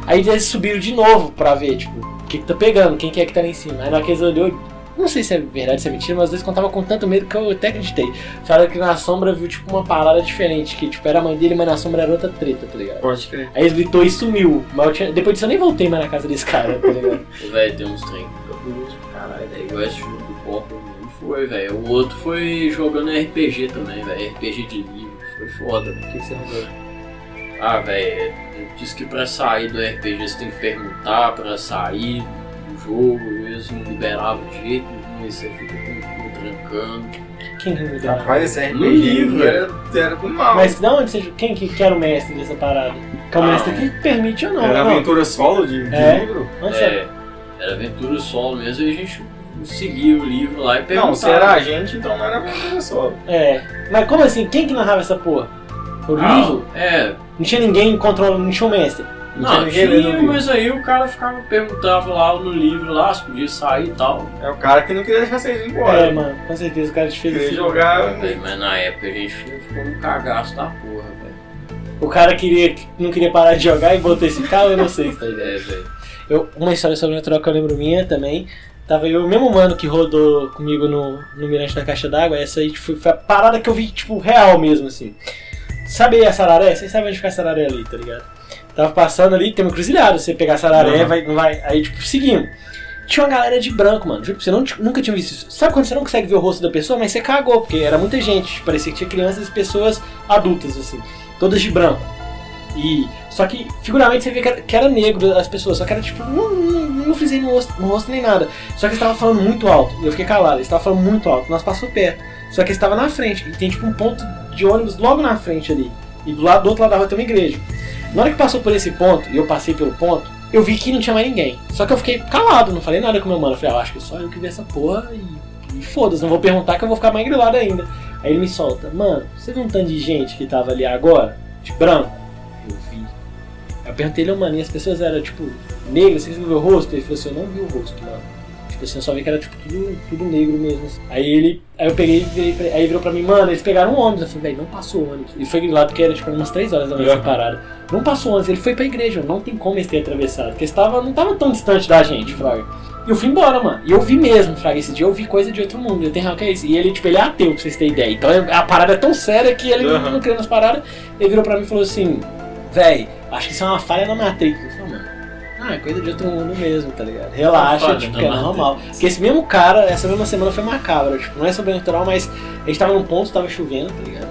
Aí 0.07 0.19
eles 0.27 0.45
subiram 0.45 0.79
de 0.79 0.93
novo 0.93 1.31
pra 1.31 1.53
ver, 1.53 1.77
tipo, 1.77 1.93
o 1.99 2.23
que, 2.23 2.39
que 2.39 2.43
tá 2.45 2.55
pegando, 2.55 2.97
quem 2.97 3.11
que 3.11 3.21
é 3.21 3.25
que 3.25 3.33
tá 3.33 3.41
lá 3.41 3.47
em 3.47 3.53
cima. 3.53 3.83
Aí 3.83 3.89
na 3.91 3.97
hora 3.97 4.05
que 4.05 4.11
eles 4.11 4.21
olhou, 4.23 4.51
não 4.97 5.07
sei 5.07 5.23
se 5.23 5.33
é 5.35 5.39
verdade, 5.39 5.81
se 5.81 5.87
é 5.87 5.91
mentira, 5.91 6.15
mas 6.15 6.25
os 6.25 6.29
dois 6.31 6.43
contavam 6.43 6.69
com 6.71 6.81
tanto 6.83 7.07
medo 7.07 7.25
que 7.27 7.35
eu 7.35 7.51
até 7.51 7.67
acreditei. 7.69 8.11
Falaram 8.43 8.69
que 8.69 8.77
na 8.79 8.97
sombra 8.97 9.31
viu, 9.31 9.47
tipo, 9.47 9.69
uma 9.71 9.83
parada 9.83 10.19
diferente, 10.21 10.75
que, 10.75 10.89
tipo, 10.89 11.07
era 11.07 11.19
a 11.19 11.21
mãe 11.21 11.37
dele, 11.37 11.53
mas 11.53 11.67
na 11.67 11.77
sombra 11.77 12.01
era 12.01 12.11
outra 12.11 12.29
treta, 12.29 12.65
tá 12.65 12.77
ligado? 12.77 12.99
Pode 12.99 13.27
crer. 13.27 13.49
Aí 13.53 13.65
ele 13.65 13.75
gritou 13.75 14.03
e 14.03 14.09
sumiu. 14.09 14.65
Mas 14.73 14.87
eu 14.87 14.93
tinha- 14.93 15.11
depois 15.11 15.33
disso 15.35 15.45
eu 15.45 15.49
nem 15.49 15.57
voltei 15.59 15.87
mais 15.87 16.03
na 16.03 16.09
casa 16.09 16.27
desse 16.27 16.45
cara, 16.45 16.79
tá 16.79 16.87
ligado? 16.87 17.19
Velho, 17.51 17.77
tem 17.77 17.85
uns 17.85 18.01
trem 18.01 18.25
caralho, 19.13 19.47
velho. 19.49 19.65
Igual 19.65 19.83
esse 19.83 19.99
jogo 19.99 20.17
foi, 21.29 21.45
velho. 21.45 21.75
O 21.75 21.89
outro 21.89 22.17
foi 22.17 22.71
jogando 22.71 23.11
RPG 23.11 23.67
também, 23.73 24.03
velho. 24.03 24.31
RPG 24.31 24.67
de 24.67 24.77
livro. 24.81 25.17
Foi 25.37 25.47
foda. 25.49 25.91
O 25.91 26.11
que, 26.11 26.19
você 26.19 26.33
arrumou? 26.33 26.63
Ah, 27.61 27.79
velho, 27.79 28.33
diz 28.77 28.93
que 28.93 29.05
pra 29.05 29.25
sair 29.25 29.69
do 29.71 29.79
RPG 29.79 30.27
você 30.27 30.39
tem 30.39 30.49
que 30.51 30.59
perguntar 30.59 31.33
pra 31.33 31.57
sair 31.57 32.23
do 32.69 32.77
jogo, 32.83 33.19
eles 33.45 33.69
não 33.69 33.83
liberavam 33.83 34.43
de 34.47 34.61
jeito 34.61 34.85
nenhum, 34.85 35.23
aí 35.23 35.31
você 35.31 35.49
fica 35.49 35.73
com 35.75 35.99
trancando. 36.39 37.05
Quem 37.61 37.75
que 37.75 37.83
não 37.83 37.93
narrava? 37.99 38.19
Rapaz, 38.21 38.57
esse 38.57 38.73
No 38.73 38.85
RPG 38.85 38.95
livro, 38.97 39.43
era, 39.43 39.69
era 39.93 40.15
do 40.15 40.29
mal. 40.29 40.55
Mas 40.55 40.75
você. 40.75 41.21
Quem 41.37 41.53
que, 41.53 41.67
que 41.67 41.83
era 41.83 41.93
o 41.95 41.99
mestre 41.99 42.33
dessa 42.35 42.55
parada? 42.55 42.93
Que 43.31 43.37
é 43.37 43.41
o 43.41 43.43
Ah, 43.43 43.47
mestre 43.47 43.73
que 43.73 43.89
permite 44.01 44.45
ou 44.45 44.53
não? 44.53 44.63
era 44.63 44.83
não. 44.83 44.91
aventura 44.91 45.25
solo 45.25 45.67
de, 45.67 45.89
de 45.89 45.95
É. 45.95 46.19
livro? 46.19 46.49
Onde 46.61 46.77
É, 46.77 47.07
era 47.59 47.73
aventura 47.73 48.19
solo 48.19 48.55
mesmo 48.57 48.85
e 48.85 48.91
a 48.91 48.93
gente 48.93 49.21
seguia 49.65 50.17
o 50.19 50.25
livro 50.25 50.61
lá 50.63 50.79
e 50.79 50.83
perguntava. 50.83 51.07
Não, 51.07 51.15
se 51.15 51.29
era 51.29 51.51
a 51.53 51.59
gente, 51.59 51.97
então 51.97 52.17
não 52.17 52.25
era 52.25 52.37
aventura 52.37 52.81
solo. 52.81 53.13
É. 53.27 53.61
Mas 53.91 54.07
como 54.07 54.23
assim? 54.23 54.47
Quem 54.47 54.67
que 54.67 54.73
narrava 54.73 55.01
essa 55.01 55.15
porra? 55.15 55.47
O 56.07 56.15
Ah, 56.17 56.35
livro? 56.35 56.65
É, 56.75 57.13
Não 57.37 57.45
tinha 57.45 57.61
ninguém 57.61 57.95
controlando, 57.97 58.39
não 58.43 58.49
tinha 58.51 58.67
o 58.67 58.71
mestre. 58.71 59.05
Não, 59.35 59.61
não, 59.61 59.69
tinha 59.69 59.87
tinha, 59.87 60.21
mas 60.23 60.49
aí 60.49 60.69
o 60.69 60.81
cara 60.81 61.07
ficava, 61.07 61.39
perguntava 61.43 62.11
lá 62.11 62.35
no 62.37 62.51
livro 62.51 62.91
lá 62.91 63.13
se 63.13 63.23
podia 63.23 63.47
sair 63.47 63.87
e 63.87 63.91
tal. 63.91 64.29
É 64.41 64.49
o 64.49 64.55
cara 64.57 64.81
que 64.81 64.93
não 64.93 65.03
queria 65.03 65.19
deixar 65.21 65.39
vocês 65.39 65.61
ir 65.61 65.65
É, 65.65 65.67
embora. 65.69 66.11
mano, 66.11 66.35
com 66.47 66.55
certeza 66.57 66.91
o 66.91 66.95
cara 66.95 67.07
te 67.07 67.19
fez 67.19 67.33
queria 67.33 67.47
assim. 67.47 67.55
jogar. 67.55 68.19
Véi, 68.19 68.35
Mas 68.41 68.59
na 68.59 68.77
época 68.77 69.07
a 69.07 69.11
gente 69.11 69.33
ficou 69.33 69.85
no 69.85 69.99
cagaço 69.99 70.55
da 70.55 70.65
porra, 70.65 71.03
velho. 71.21 71.79
O 72.01 72.09
cara 72.09 72.35
queria, 72.35 72.75
não 72.97 73.11
queria 73.11 73.31
parar 73.31 73.53
de 73.53 73.63
jogar 73.63 73.95
e 73.95 73.99
botou 73.99 74.27
esse 74.27 74.41
carro, 74.43 74.71
eu 74.71 74.77
não 74.77 74.89
sei 74.89 75.11
se 75.13 75.19
tá 75.19 75.25
ligado. 75.27 75.47
É, 75.47 75.57
velho. 75.57 75.85
Eu, 76.29 76.49
uma 76.57 76.73
história 76.73 76.97
sobrenatural 76.97 77.39
que 77.39 77.47
eu 77.49 77.53
lembro 77.53 77.77
minha 77.77 78.05
também. 78.05 78.47
Tava 78.89 79.07
eu, 79.07 79.23
o 79.23 79.27
mesmo 79.29 79.49
mano 79.51 79.75
que 79.77 79.85
rodou 79.85 80.49
comigo 80.49 80.87
no, 80.87 81.19
no 81.37 81.47
Mirante 81.47 81.75
da 81.75 81.85
Caixa 81.85 82.09
d'Água. 82.09 82.35
Essa 82.39 82.59
aí 82.59 82.75
foi, 82.75 82.95
foi 82.95 83.11
a 83.11 83.15
parada 83.15 83.59
que 83.59 83.69
eu 83.69 83.73
vi, 83.73 83.87
tipo, 83.91 84.17
real 84.17 84.57
mesmo, 84.59 84.87
assim. 84.87 85.13
Sabe 85.87 86.25
a 86.25 86.33
Sararé? 86.33 86.75
Vocês 86.75 86.91
sabem 86.91 87.07
onde 87.09 87.17
fica 87.17 87.27
a 87.27 87.31
Sararé 87.31 87.67
ali, 87.67 87.83
tá 87.83 87.95
ligado? 87.97 88.23
Tava 88.75 88.91
passando 88.91 89.35
ali, 89.35 89.51
tem 89.53 89.63
uma 89.63 89.71
cruzilhada. 89.71 90.17
Você 90.17 90.33
pegar 90.33 90.55
a 90.55 90.57
Sararé, 90.57 91.03
Uhum. 91.03 91.07
vai, 91.07 91.21
não 91.23 91.35
vai. 91.35 91.61
Aí, 91.65 91.83
tipo, 91.83 92.01
seguimos. 92.01 92.49
Tinha 93.05 93.23
uma 93.25 93.29
galera 93.35 93.59
de 93.59 93.71
branco, 93.71 94.07
mano. 94.07 94.23
Juro 94.23 94.37
pra 94.37 94.43
você, 94.43 94.51
não, 94.51 94.63
nunca 94.79 95.01
tinha 95.03 95.15
visto 95.15 95.31
isso. 95.33 95.51
Sabe 95.51 95.71
quando 95.71 95.85
você 95.85 95.93
não 95.93 96.01
consegue 96.01 96.27
ver 96.27 96.35
o 96.35 96.39
rosto 96.39 96.61
da 96.63 96.71
pessoa, 96.71 96.97
mas 96.97 97.11
você 97.11 97.21
cagou, 97.21 97.61
porque 97.61 97.77
era 97.77 97.97
muita 97.97 98.19
gente. 98.19 98.59
Parecia 98.61 98.91
que 98.91 98.97
tinha 98.99 99.09
crianças 99.09 99.47
e 99.47 99.51
pessoas 99.51 100.01
adultas, 100.27 100.75
assim. 100.77 100.99
Todas 101.39 101.61
de 101.61 101.69
branco. 101.69 102.01
E. 102.79 103.07
Só 103.29 103.45
que 103.45 103.67
figuramente 103.83 104.23
você 104.23 104.31
vê 104.31 104.41
que 104.41 104.47
era, 104.47 104.61
que 104.61 104.75
era 104.75 104.89
negro 104.89 105.37
as 105.37 105.47
pessoas, 105.47 105.77
só 105.77 105.85
que 105.85 105.93
era 105.93 106.01
tipo, 106.01 106.23
não, 106.23 106.49
não, 106.49 106.81
não 107.07 107.15
frisei 107.15 107.41
no 107.41 107.51
rosto, 107.51 107.73
no 107.79 107.87
rosto 107.87 108.09
nem 108.09 108.21
nada. 108.21 108.47
Só 108.71 108.81
que 108.81 108.85
eles 108.87 108.93
estavam 108.93 109.15
falando 109.15 109.41
muito 109.41 109.67
alto. 109.67 109.93
Eu 110.03 110.11
fiquei 110.11 110.25
calado, 110.25 110.55
eles 110.55 110.67
estavam 110.67 110.83
falando 110.83 111.01
muito 111.01 111.29
alto. 111.29 111.49
Nós 111.49 111.61
passou 111.61 111.89
perto. 111.89 112.23
Só 112.51 112.63
que 112.63 112.69
eles 112.69 112.77
estavam 112.77 112.97
na 112.97 113.09
frente. 113.09 113.47
E 113.47 113.51
tem 113.55 113.69
tipo 113.69 113.85
um 113.85 113.93
ponto 113.93 114.23
de 114.55 114.65
ônibus 114.65 114.97
logo 114.97 115.21
na 115.21 115.35
frente 115.37 115.71
ali. 115.71 115.91
E 116.25 116.33
do 116.33 116.41
lado 116.41 116.63
do 116.63 116.69
outro 116.69 116.81
lado 116.81 116.91
da 116.91 116.97
rua 116.97 117.07
tem 117.07 117.17
uma 117.17 117.23
igreja. 117.23 117.59
Na 118.13 118.23
hora 118.23 118.31
que 118.31 118.37
passou 118.37 118.61
por 118.61 118.73
esse 118.73 118.91
ponto, 118.91 119.29
e 119.29 119.37
eu 119.37 119.45
passei 119.45 119.73
pelo 119.73 119.91
ponto, 119.93 120.29
eu 120.51 120.63
vi 120.63 120.75
que 120.77 120.91
não 120.91 120.99
tinha 120.99 121.13
mais 121.13 121.27
ninguém. 121.27 121.59
Só 121.71 121.85
que 121.85 121.93
eu 121.93 121.97
fiquei 121.97 122.19
calado, 122.19 122.71
não 122.71 122.81
falei 122.81 122.99
nada 122.99 123.19
com 123.21 123.29
meu 123.29 123.39
mano. 123.39 123.53
Eu 123.53 123.57
falei, 123.57 123.75
ah, 123.75 123.79
acho 123.79 123.93
que 123.93 124.01
só 124.01 124.19
eu 124.19 124.29
que 124.29 124.39
vi 124.39 124.47
essa 124.47 124.63
porra 124.63 125.11
e, 125.13 125.77
e 125.77 125.83
foda-se, 125.83 126.21
não 126.21 126.29
vou 126.29 126.39
perguntar 126.39 126.77
que 126.77 126.83
eu 126.83 126.87
vou 126.87 126.97
ficar 126.97 127.11
mais 127.11 127.25
grilado 127.25 127.55
ainda. 127.55 127.87
Aí 128.23 128.31
ele 128.31 128.39
me 128.39 128.47
solta, 128.49 128.89
mano, 128.89 129.25
você 129.37 129.53
viu 129.53 129.63
um 129.63 129.67
tanto 129.67 129.87
de 129.87 129.99
gente 129.99 130.35
que 130.35 130.45
tava 130.45 130.71
ali 130.71 130.85
agora? 130.85 131.37
De 131.63 131.71
branco? 131.73 132.18
Eu 133.89 133.95
perguntei 133.95 134.23
ele, 134.23 134.33
mano, 134.35 134.55
e 134.57 134.61
as 134.61 134.69
pessoas 134.69 135.01
eram, 135.01 135.21
tipo, 135.21 135.43
negras, 135.91 136.23
vocês 136.23 136.37
viram 136.37 136.53
o 136.53 136.59
rosto? 136.59 136.93
Ele 136.93 137.01
falou 137.01 137.17
assim, 137.19 137.29
eu 137.29 137.35
não 137.35 137.45
vi 137.47 137.59
o 137.59 137.63
rosto, 137.79 138.01
mano. 138.03 138.17
Tipo 138.69 138.83
assim, 138.85 138.95
eu 138.97 139.01
só 139.01 139.13
vi 139.13 139.23
que 139.23 139.29
era, 139.29 139.37
tipo, 139.39 139.55
tudo, 139.67 139.97
tudo 140.09 140.23
negro 140.25 140.57
mesmo. 140.57 140.85
assim. 140.85 141.01
Aí 141.09 141.25
ele, 141.29 141.61
aí 141.77 141.87
eu 141.89 141.95
peguei 141.95 142.17
e 142.17 142.23
virei 142.23 142.53
pra- 142.53 142.65
aí 142.67 142.85
virou 142.87 143.01
pra 143.01 143.11
mim, 143.11 143.23
mano, 143.23 143.49
eles 143.51 143.61
pegaram 143.61 143.93
um 143.93 143.97
ônibus. 143.99 144.21
Eu 144.21 144.27
falei, 144.29 144.43
velho, 144.53 144.57
não 144.63 144.65
passou 144.71 145.03
ônibus. 145.11 145.31
E 145.37 145.45
foi 145.45 145.59
grilado 145.59 145.87
porque 145.87 146.03
era, 146.03 146.13
tipo, 146.13 146.31
umas 146.31 146.49
3 146.51 146.71
horas 146.71 146.89
da 146.89 146.95
manhã 146.95 147.09
Uhum. 147.09 147.15
separada. 147.17 147.61
Não 147.91 148.03
passou 148.03 148.31
ônibus, 148.33 148.47
ele 148.49 148.57
foi 148.59 148.75
pra 148.75 148.85
igreja, 148.85 149.21
não 149.27 149.41
tem 149.41 149.57
como 149.57 149.75
eles 149.75 149.87
terem 149.87 150.03
atravessado. 150.03 150.49
Porque 150.51 150.63
eles 150.63 150.71
tava, 150.73 151.01
não 151.01 151.11
tava 151.11 151.35
tão 151.35 151.51
distante 151.51 151.89
da 151.89 152.01
gente, 152.03 152.33
Fraga. 152.33 152.63
E 153.05 153.09
eu 153.09 153.15
fui 153.15 153.27
embora, 153.27 153.61
mano. 153.61 153.81
E 153.85 153.91
eu 153.91 153.99
vi 153.99 154.15
mesmo, 154.15 154.55
Fraga. 154.55 154.77
Esse 154.79 154.93
dia 154.93 155.05
eu 155.05 155.13
vi 155.13 155.25
coisa 155.25 155.51
de 155.51 155.59
outro 155.61 155.77
mundo. 155.79 156.03
Eu 156.03 156.11
tenho 156.11 156.33
que 156.37 156.43
é 156.45 156.51
isso. 156.51 156.65
E 156.65 156.77
ele, 156.77 156.91
tipo, 156.91 157.07
ele 157.07 157.17
é 157.17 157.21
ateu, 157.21 157.51
pra 157.53 157.57
vocês 157.61 157.75
terem 157.75 157.91
ideia. 157.91 158.11
Então 158.13 158.29
a 158.51 158.61
parada 158.63 158.93
é 158.93 158.97
tão 158.97 159.13
séria 159.13 159.53
que 159.55 159.69
ele 159.71 159.87
Uhum. 159.87 160.11
não 160.11 160.19
crê 160.21 160.35
nas 160.35 160.45
paradas. 160.47 160.83
Ele 161.19 161.29
virou 161.29 161.43
pra 161.43 161.57
mim 161.57 161.63
e 161.63 161.65
falou 161.65 161.83
assim: 161.83 162.19
Véi, 162.71 163.09
acho 163.31 163.47
que 163.47 163.53
isso 163.53 163.63
é 163.63 163.67
uma 163.67 163.79
falha 163.79 164.05
na 164.07 164.15
Matrix. 164.15 164.59
Eu 164.63 164.69
falei, 164.71 164.91
mano. 164.93 165.09
Ah, 165.61 165.73
é 165.73 165.77
coisa 165.77 166.01
de 166.01 166.09
outro 166.09 166.27
mundo 166.27 166.55
mesmo, 166.57 166.91
tá 166.91 167.03
ligado? 167.03 167.31
Relaxa, 167.33 167.85
falha 167.87 167.99
tipo, 167.99 168.17
é 168.17 168.21
Matrix. 168.23 168.41
normal. 168.43 168.79
Porque 168.91 169.05
esse 169.05 169.21
mesmo 169.21 169.43
cara, 169.43 169.81
essa 169.85 170.07
mesma 170.07 170.25
semana 170.25 170.51
foi 170.51 170.63
macabra. 170.63 171.17
Tipo, 171.17 171.37
não 171.39 171.45
é 171.45 171.51
sobrenatural, 171.51 172.05
mas 172.05 172.29
a 172.63 172.67
gente 172.67 172.79
tava 172.79 172.93
num 172.93 173.03
ponto, 173.03 173.31
tava 173.31 173.49
chovendo, 173.49 173.91
tá 173.91 174.03
ligado? 174.03 174.29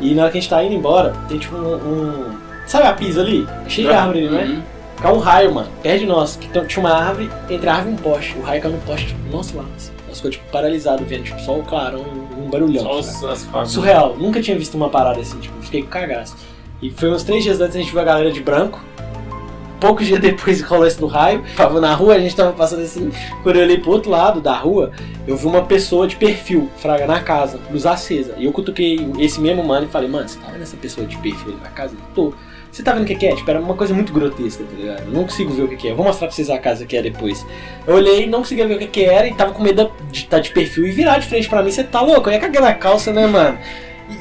E 0.00 0.14
na 0.14 0.22
hora 0.22 0.30
que 0.32 0.38
a 0.38 0.40
gente 0.40 0.50
tá 0.50 0.62
indo 0.62 0.74
embora, 0.74 1.12
tem 1.28 1.38
tipo 1.38 1.56
um. 1.56 1.74
um- 1.74 2.38
Sabe 2.66 2.86
a 2.86 2.92
pisa 2.92 3.22
ali? 3.22 3.48
Cheio 3.66 3.88
de 3.88 3.94
árvore 3.94 4.18
ali, 4.18 4.28
não 4.28 4.38
é? 4.38 4.44
Uhum. 4.44 4.62
Caiu 5.00 5.14
um 5.14 5.18
raio, 5.18 5.54
mano, 5.54 5.68
perto 5.82 6.00
de 6.00 6.06
nós, 6.06 6.36
que 6.36 6.48
tinha 6.66 6.84
uma 6.84 6.92
árvore, 6.92 7.30
entre 7.48 7.66
a 7.68 7.74
árvore 7.76 7.92
e 7.92 7.94
um 7.94 7.96
poste. 7.96 8.36
O 8.36 8.42
raio 8.42 8.60
caiu 8.60 8.74
no 8.74 8.80
poste, 8.82 9.06
tipo, 9.06 9.30
nossa 9.30 9.56
lá. 9.56 9.64
Assim. 9.74 9.92
Nós 10.06 10.16
ficou 10.16 10.30
tipo 10.30 10.44
paralisado 10.52 11.02
vendo, 11.04 11.22
tipo, 11.24 11.40
só 11.40 11.56
o 11.58 11.62
clarão 11.62 12.04
e 12.36 12.40
um 12.40 12.50
barulhão. 12.50 12.82
Só 12.84 12.98
os, 12.98 13.24
as. 13.54 13.70
Surreal, 13.70 14.16
nunca 14.18 14.42
tinha 14.42 14.58
visto 14.58 14.74
uma 14.74 14.90
parada 14.90 15.18
assim, 15.20 15.38
tipo, 15.40 15.54
fiquei 15.62 15.82
com 15.82 15.88
cagaço. 15.88 16.36
E 16.80 16.90
foi 16.90 17.10
uns 17.10 17.22
três 17.22 17.42
dias 17.42 17.60
antes 17.60 17.76
a 17.76 17.78
gente 17.80 17.90
viu 17.90 18.00
a 18.00 18.04
galera 18.04 18.30
de 18.30 18.40
branco. 18.40 18.80
Poucos 19.80 20.06
dias 20.06 20.18
depois 20.20 20.60
rolou 20.62 20.86
esse 20.86 20.98
do 20.98 21.06
raio, 21.06 21.42
tava 21.56 21.80
na 21.80 21.94
rua, 21.94 22.14
a 22.14 22.18
gente 22.18 22.34
tava 22.34 22.52
passando 22.52 22.82
assim, 22.82 23.10
quando 23.42 23.56
eu 23.56 23.62
olhei 23.62 23.78
pro 23.78 23.92
outro 23.92 24.10
lado 24.10 24.40
da 24.40 24.56
rua, 24.56 24.90
eu 25.26 25.36
vi 25.36 25.46
uma 25.46 25.62
pessoa 25.62 26.06
de 26.06 26.16
perfil, 26.16 26.68
fraga, 26.78 27.06
na 27.06 27.20
casa, 27.20 27.60
luz 27.70 27.86
acesa. 27.86 28.34
E 28.38 28.44
eu 28.44 28.52
cutuquei 28.52 29.08
esse 29.18 29.40
mesmo 29.40 29.62
mano 29.62 29.86
e 29.86 29.88
falei, 29.88 30.08
mano, 30.08 30.28
você 30.28 30.38
tá 30.38 30.50
vendo 30.50 30.62
essa 30.62 30.76
pessoa 30.76 31.06
de 31.06 31.16
perfil 31.18 31.56
na 31.62 31.68
casa? 31.68 31.94
Ele, 31.94 32.02
tô. 32.14 32.32
Você 32.70 32.82
tá 32.82 32.92
vendo 32.92 33.04
o 33.04 33.06
que 33.06 33.26
é? 33.26 33.34
Tipo, 33.34 33.50
era 33.50 33.60
uma 33.60 33.74
coisa 33.74 33.94
muito 33.94 34.12
grotesca, 34.12 34.62
tá 34.62 34.76
ligado? 34.76 35.06
Eu 35.06 35.12
não 35.12 35.24
consigo 35.24 35.50
ver 35.52 35.62
o 35.62 35.68
que 35.68 35.88
é. 35.88 35.92
Eu 35.92 35.96
vou 35.96 36.04
mostrar 36.04 36.26
pra 36.26 36.36
vocês 36.36 36.50
a 36.50 36.58
casa 36.58 36.84
que 36.84 36.96
é 36.96 37.02
depois. 37.02 37.44
Eu 37.86 37.94
olhei, 37.94 38.26
não 38.26 38.40
conseguia 38.40 38.68
ver 38.68 38.74
o 38.74 38.78
que 38.78 39.04
era 39.04 39.26
e 39.26 39.34
tava 39.34 39.52
com 39.52 39.62
medo 39.62 39.90
de 40.10 40.20
estar 40.20 40.38
de 40.38 40.50
perfil 40.50 40.86
e 40.86 40.90
virar 40.90 41.18
de 41.18 41.26
frente 41.26 41.48
pra 41.48 41.62
mim. 41.62 41.70
Você 41.70 41.82
tá 41.82 42.02
louco? 42.02 42.28
Eu 42.28 42.34
ia 42.34 42.38
cagar 42.38 42.62
na 42.62 42.74
calça, 42.74 43.10
né, 43.10 43.26
mano? 43.26 43.58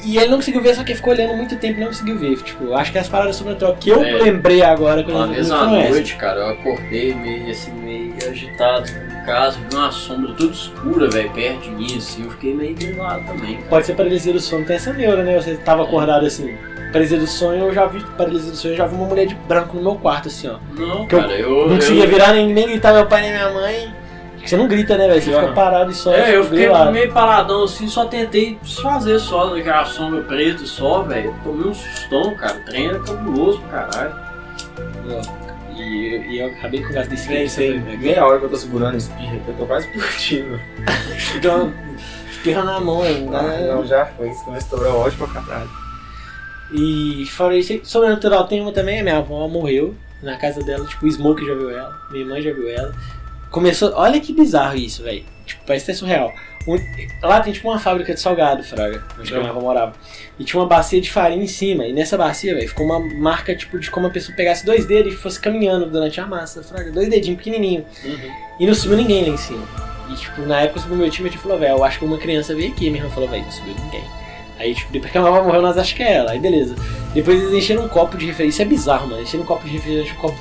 E, 0.04 0.14
e 0.14 0.18
ele 0.18 0.28
não 0.30 0.38
conseguiu 0.38 0.62
ver, 0.62 0.76
só 0.76 0.84
que 0.84 0.94
ficou 0.94 1.14
olhando 1.14 1.34
muito 1.36 1.56
tempo 1.58 1.78
e 1.78 1.80
não 1.80 1.88
conseguiu 1.88 2.18
ver. 2.18 2.36
Tipo, 2.38 2.74
acho 2.74 2.92
que 2.92 2.98
as 2.98 3.08
paradas 3.08 3.36
sobrenatural 3.36 3.76
que 3.80 3.90
eu 3.90 4.04
É. 4.04 4.12
lembrei 4.24 4.62
agora 4.62 5.04
quando 5.04 5.16
Uma 5.28 5.36
eu 5.36 5.42
essas. 5.42 5.90
noite, 5.90 6.16
cara, 6.16 6.40
eu 6.42 6.50
acordei 6.50 7.14
meio 7.14 7.50
assim, 7.50 7.72
meio 7.72 8.14
agitado 8.30 8.90
em 8.90 9.26
casa, 9.26 9.58
vi 9.70 9.76
uma 9.76 9.92
sombra 9.92 10.34
toda 10.34 10.52
escura, 10.52 11.10
velho, 11.10 11.30
perto 11.32 11.62
de 11.62 11.70
mim, 11.72 11.98
assim, 11.98 12.24
eu 12.24 12.32
fiquei 12.32 12.54
meio 12.54 12.76
grilado 12.76 13.24
também, 13.26 13.56
cara. 13.56 13.68
Pode 13.70 13.86
ser 13.86 13.94
paralisia 13.96 14.34
do 14.34 14.40
sono, 14.40 14.66
tem 14.66 14.76
essa 14.76 14.92
neura, 14.94 15.24
né? 15.24 15.36
Você 15.40 15.56
tava 15.56 15.84
acordado 15.84 16.26
assim. 16.26 16.56
Paralisia 16.88 17.18
do 17.20 17.28
sonho, 17.28 17.66
eu 17.66 17.74
já 17.74 17.86
vi 17.86 18.02
paralisia 18.18 18.52
do 18.52 18.58
sonho, 18.58 18.74
eu 18.74 18.78
já 18.78 18.86
vi 18.86 18.96
uma 18.96 19.06
mulher 19.08 19.26
de 19.28 19.36
branco 19.36 19.76
no 19.76 19.84
meu 19.84 19.96
quarto, 19.96 20.28
assim, 20.30 20.48
ó. 20.48 20.58
Não, 20.74 21.06
Que 21.06 21.16
eu 21.16 21.20
cara, 21.22 21.34
eu. 21.34 21.68
Não 21.68 21.76
conseguia 21.76 22.06
eu, 22.06 22.10
virar 22.10 22.34
nem, 22.34 22.54
nem 22.54 22.66
gritar 22.68 22.94
meu 22.94 23.06
pai 23.06 23.22
nem 23.22 23.32
minha 23.32 23.50
mãe. 23.52 23.94
Você 24.48 24.58
não 24.58 24.68
grita, 24.68 24.98
né, 24.98 25.08
velho? 25.08 25.22
Você 25.22 25.32
Não. 25.32 25.42
fica 25.42 25.52
parado 25.54 25.92
e 25.92 25.94
só. 25.94 26.14
É, 26.14 26.36
eu 26.36 26.44
fiquei 26.44 26.60
grilado. 26.60 26.92
meio 26.92 27.12
paradão 27.12 27.64
assim, 27.64 27.88
só 27.88 28.06
tentei 28.06 28.58
desfazer 28.62 29.20
só 29.20 29.48
daquela 29.54 29.84
sombra 29.86 30.22
preta 30.22 30.66
só, 30.66 31.02
velho. 31.04 31.36
Tomei 31.44 31.68
um 31.68 31.74
sustão, 31.74 32.34
cara. 32.36 32.56
O 32.58 32.66
trem 32.66 32.88
era 32.88 33.00
cabuloso 33.00 33.60
pra 33.62 33.84
caralho. 33.84 34.16
E, 35.76 36.34
e 36.34 36.40
eu 36.40 36.48
acabei 36.48 36.82
com 36.82 36.90
o 36.90 36.94
gás 36.94 37.08
desse 37.08 37.28
tem 37.56 37.80
meia 37.80 38.26
hora 38.26 38.40
que 38.40 38.46
eu 38.46 38.50
tô 38.50 38.56
segurando 38.58 38.98
esse 38.98 39.10
espirro, 39.10 39.42
eu 39.48 39.54
tô 39.54 39.66
quase 39.66 39.88
explodindo. 39.88 40.60
Então, 41.36 41.74
espirra 42.32 42.64
na 42.64 42.80
mão 42.80 43.04
ainda. 43.04 43.42
né? 43.42 43.68
Ah, 43.70 43.76
não, 43.76 43.86
já 43.86 44.06
foi, 44.06 44.32
senão 44.34 44.58
estourou 44.58 44.98
ótimo 45.02 45.28
pra 45.28 45.42
caralho. 45.42 45.70
E 46.72 47.26
fora 47.28 47.56
isso, 47.56 47.80
sobrenatural 47.84 48.48
tem 48.48 48.62
uma 48.62 48.72
também, 48.72 49.00
a 49.00 49.04
minha 49.04 49.18
avó 49.18 49.48
morreu 49.48 49.94
na 50.22 50.36
casa 50.38 50.62
dela, 50.64 50.86
tipo, 50.86 51.06
o 51.06 51.12
Smoke 51.12 51.46
já 51.46 51.54
viu 51.54 51.70
ela, 51.70 51.96
minha 52.10 52.24
irmã 52.24 52.42
já 52.42 52.52
viu 52.52 52.70
ela. 52.70 52.94
Começou, 53.52 53.94
olha 53.96 54.20
que 54.20 54.34
bizarro 54.34 54.76
isso, 54.78 55.04
velho. 55.04 55.24
Tipo, 55.46 55.62
parece 55.66 55.86
que 55.86 55.92
é 55.92 55.94
surreal. 55.94 56.34
Um- 56.68 56.78
lá 57.26 57.40
tem 57.40 57.54
tipo 57.54 57.70
uma 57.70 57.80
fábrica 57.80 58.14
de 58.14 58.20
salgado, 58.20 58.62
Fraga, 58.62 59.02
onde 59.18 59.30
que 59.30 59.36
a 59.36 59.40
minha 59.40 59.52
avó 59.52 59.62
morava. 59.62 59.94
E 60.38 60.44
tinha 60.44 60.60
uma 60.60 60.68
bacia 60.68 61.00
de 61.00 61.10
farinha 61.10 61.42
em 61.42 61.48
cima, 61.48 61.86
e 61.86 61.94
nessa 61.94 62.18
bacia, 62.18 62.54
velho, 62.54 62.68
ficou 62.68 62.86
uma 62.86 63.00
marca 63.00 63.56
tipo 63.56 63.80
de 63.80 63.90
como 63.90 64.08
a 64.08 64.10
pessoa 64.10 64.36
pegasse 64.36 64.66
dois 64.66 64.86
dedos 64.86 65.14
e 65.14 65.16
fosse 65.16 65.40
caminhando 65.40 65.86
durante 65.90 66.20
a 66.20 66.28
massa, 66.28 66.62
Fraga, 66.62 66.92
dois 66.92 67.08
dedinhos 67.10 67.38
pequenininhos. 67.38 67.86
E 68.60 68.66
não 68.68 68.74
subiu 68.74 68.98
ninguém 68.98 69.24
lá 69.24 69.30
em 69.30 69.38
cima. 69.38 69.64
E 70.10 70.16
tipo, 70.16 70.42
na 70.42 70.60
época 70.62 70.82
subiu 70.82 70.98
meu 70.98 71.10
time, 71.10 71.30
tio 71.30 71.40
falou, 71.40 71.58
velho, 71.58 71.78
eu 71.78 71.84
acho 71.86 72.00
que 72.00 72.06
uma 72.06 72.18
criança 72.18 72.54
veio 72.54 72.72
aqui. 72.74 72.90
Minha 72.90 73.04
irmã 73.04 73.14
falou, 73.14 73.30
velho, 73.30 73.44
não 73.44 73.52
subiu 73.52 73.74
ninguém. 73.86 74.04
Aí, 74.60 74.74
tipo, 74.76 74.92
depois 74.92 75.12
que 75.12 75.18
a 75.18 75.22
mamãe 75.22 75.44
morreu, 75.44 75.62
nós 75.62 75.78
achamos 75.78 75.94
que 75.94 76.04
é 76.04 76.14
ela. 76.16 76.32
Aí, 76.32 76.40
beleza. 76.40 76.76
Depois 77.14 77.40
eles 77.42 77.54
encheram 77.54 77.86
um 77.86 77.88
copo 77.88 78.18
de 78.18 78.26
refrigerante. 78.26 78.54
Isso 78.54 78.62
é 78.62 78.66
bizarro, 78.66 79.08
mano. 79.08 79.22
Encheram 79.22 79.44
um 79.44 79.48
copo 79.48 79.66
de 79.66 79.72
refrigerante, 79.72 80.12
o 80.12 80.16
copo 80.16 80.38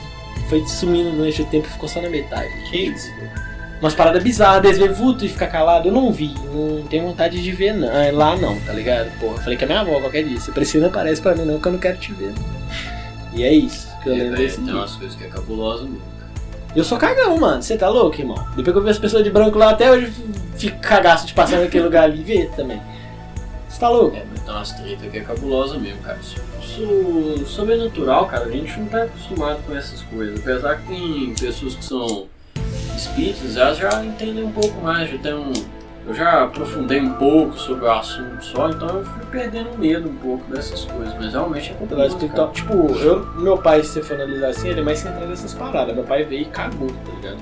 foi 0.48 0.66
sumindo 0.66 1.10
durante 1.12 1.42
o 1.42 1.44
tempo 1.46 1.66
e 1.66 1.70
ficou 1.70 1.88
só 1.88 2.00
na 2.00 2.08
metade. 2.08 2.48
Que 2.70 2.76
isso? 2.88 3.10
Umas 3.80 3.94
paradas 3.94 4.22
bizarras, 4.22 4.64
eles 4.64 4.78
ver 4.78 4.92
vulto 4.92 5.24
e 5.24 5.28
ficar 5.28 5.48
calado. 5.48 5.88
Eu 5.88 5.92
não 5.92 6.10
vi, 6.10 6.34
não 6.52 6.82
tenho 6.88 7.04
vontade 7.04 7.42
de 7.42 7.52
ver 7.52 7.74
não. 7.74 7.88
Ah, 7.88 8.10
lá 8.12 8.36
não, 8.36 8.58
tá 8.60 8.72
ligado? 8.72 9.10
Porra, 9.20 9.36
falei 9.42 9.56
que 9.58 9.64
é 9.64 9.66
minha 9.66 9.80
avó 9.80 10.00
qualquer 10.00 10.24
dia. 10.24 10.40
Se 10.40 10.50
Priscila 10.50 10.86
aparece 10.86 11.20
pra 11.20 11.34
mim 11.34 11.44
não, 11.44 11.60
que 11.60 11.68
eu 11.68 11.72
não 11.72 11.78
quero 11.78 11.98
te 11.98 12.12
ver. 12.14 12.32
E 13.34 13.42
é 13.44 13.52
isso 13.52 13.86
que 14.02 14.08
eu 14.08 14.14
É, 14.14 14.16
lembro 14.16 14.36
desse 14.38 14.56
tem 14.56 14.64
dia. 14.64 14.74
umas 14.76 14.94
coisas 14.94 15.14
que 15.16 15.24
é 15.24 15.28
cabulosa 15.28 15.82
mesmo, 15.84 15.98
cara. 16.18 16.30
Eu 16.74 16.84
sou 16.84 16.96
cagão, 16.96 17.36
mano. 17.38 17.62
Você 17.62 17.76
tá 17.76 17.88
louco, 17.90 18.18
irmão? 18.18 18.36
Depois 18.56 18.72
que 18.72 18.78
eu 18.78 18.82
vi 18.82 18.90
as 18.90 18.98
pessoas 18.98 19.22
de 19.24 19.30
branco 19.30 19.58
lá, 19.58 19.70
até 19.70 19.90
hoje 19.90 20.10
fico 20.56 20.78
cagaço 20.80 21.26
de 21.26 21.34
passar 21.34 21.58
naquele 21.60 21.84
lugar 21.84 22.04
ali 22.04 22.20
e 22.20 22.24
ver 22.24 22.50
também. 22.56 22.80
Você 23.68 23.78
tá 23.78 23.90
louco? 23.90 24.16
É, 24.16 24.24
mas 24.30 24.40
tem 24.42 24.54
umas 24.54 24.72
treta 24.72 25.06
que 25.08 25.18
é 25.18 25.20
cabulosa 25.20 25.76
mesmo, 25.78 26.00
cara. 26.00 26.18
Isso, 26.18 26.36
sobrenatural, 27.46 28.26
cara, 28.26 28.44
a 28.46 28.50
gente 28.50 28.78
não 28.78 28.86
tá 28.86 29.02
acostumado 29.04 29.58
com 29.66 29.74
essas 29.76 30.02
coisas. 30.02 30.38
Apesar 30.40 30.76
que 30.76 30.86
tem 30.88 31.34
pessoas 31.38 31.74
que 31.74 31.84
são 31.84 32.26
espíritas, 32.96 33.56
elas 33.56 33.78
já 33.78 34.04
entendem 34.04 34.44
um 34.44 34.52
pouco 34.52 34.80
mais, 34.82 35.10
já 35.10 35.18
tem 35.18 35.34
um, 35.34 35.52
Eu 36.06 36.14
já 36.14 36.44
aprofundei 36.44 37.00
um 37.00 37.14
pouco 37.14 37.58
sobre 37.58 37.84
o 37.84 37.90
assunto 37.90 38.44
só, 38.44 38.70
então 38.70 38.88
eu 38.88 39.04
fui 39.04 39.26
perdendo 39.30 39.76
medo 39.76 40.08
um 40.08 40.14
pouco 40.14 40.48
dessas 40.54 40.84
coisas, 40.84 41.12
mas 41.20 41.32
realmente 41.32 41.72
é 41.72 41.74
complexo. 41.74 42.06
espiritual, 42.16 42.52
tipo, 42.52 42.74
eu, 42.98 43.26
meu 43.40 43.58
pai, 43.58 43.82
se 43.82 43.88
você 43.94 44.02
for 44.02 44.14
analisar 44.14 44.48
assim, 44.50 44.68
ele 44.68 44.80
é 44.80 44.82
mais 44.84 45.00
centrado 45.00 45.26
nessas 45.26 45.52
paradas. 45.52 45.92
Meu 45.94 46.04
pai 46.04 46.22
veio 46.24 46.42
e 46.42 46.44
cagou, 46.44 46.86
tá 46.88 47.12
ligado? 47.12 47.38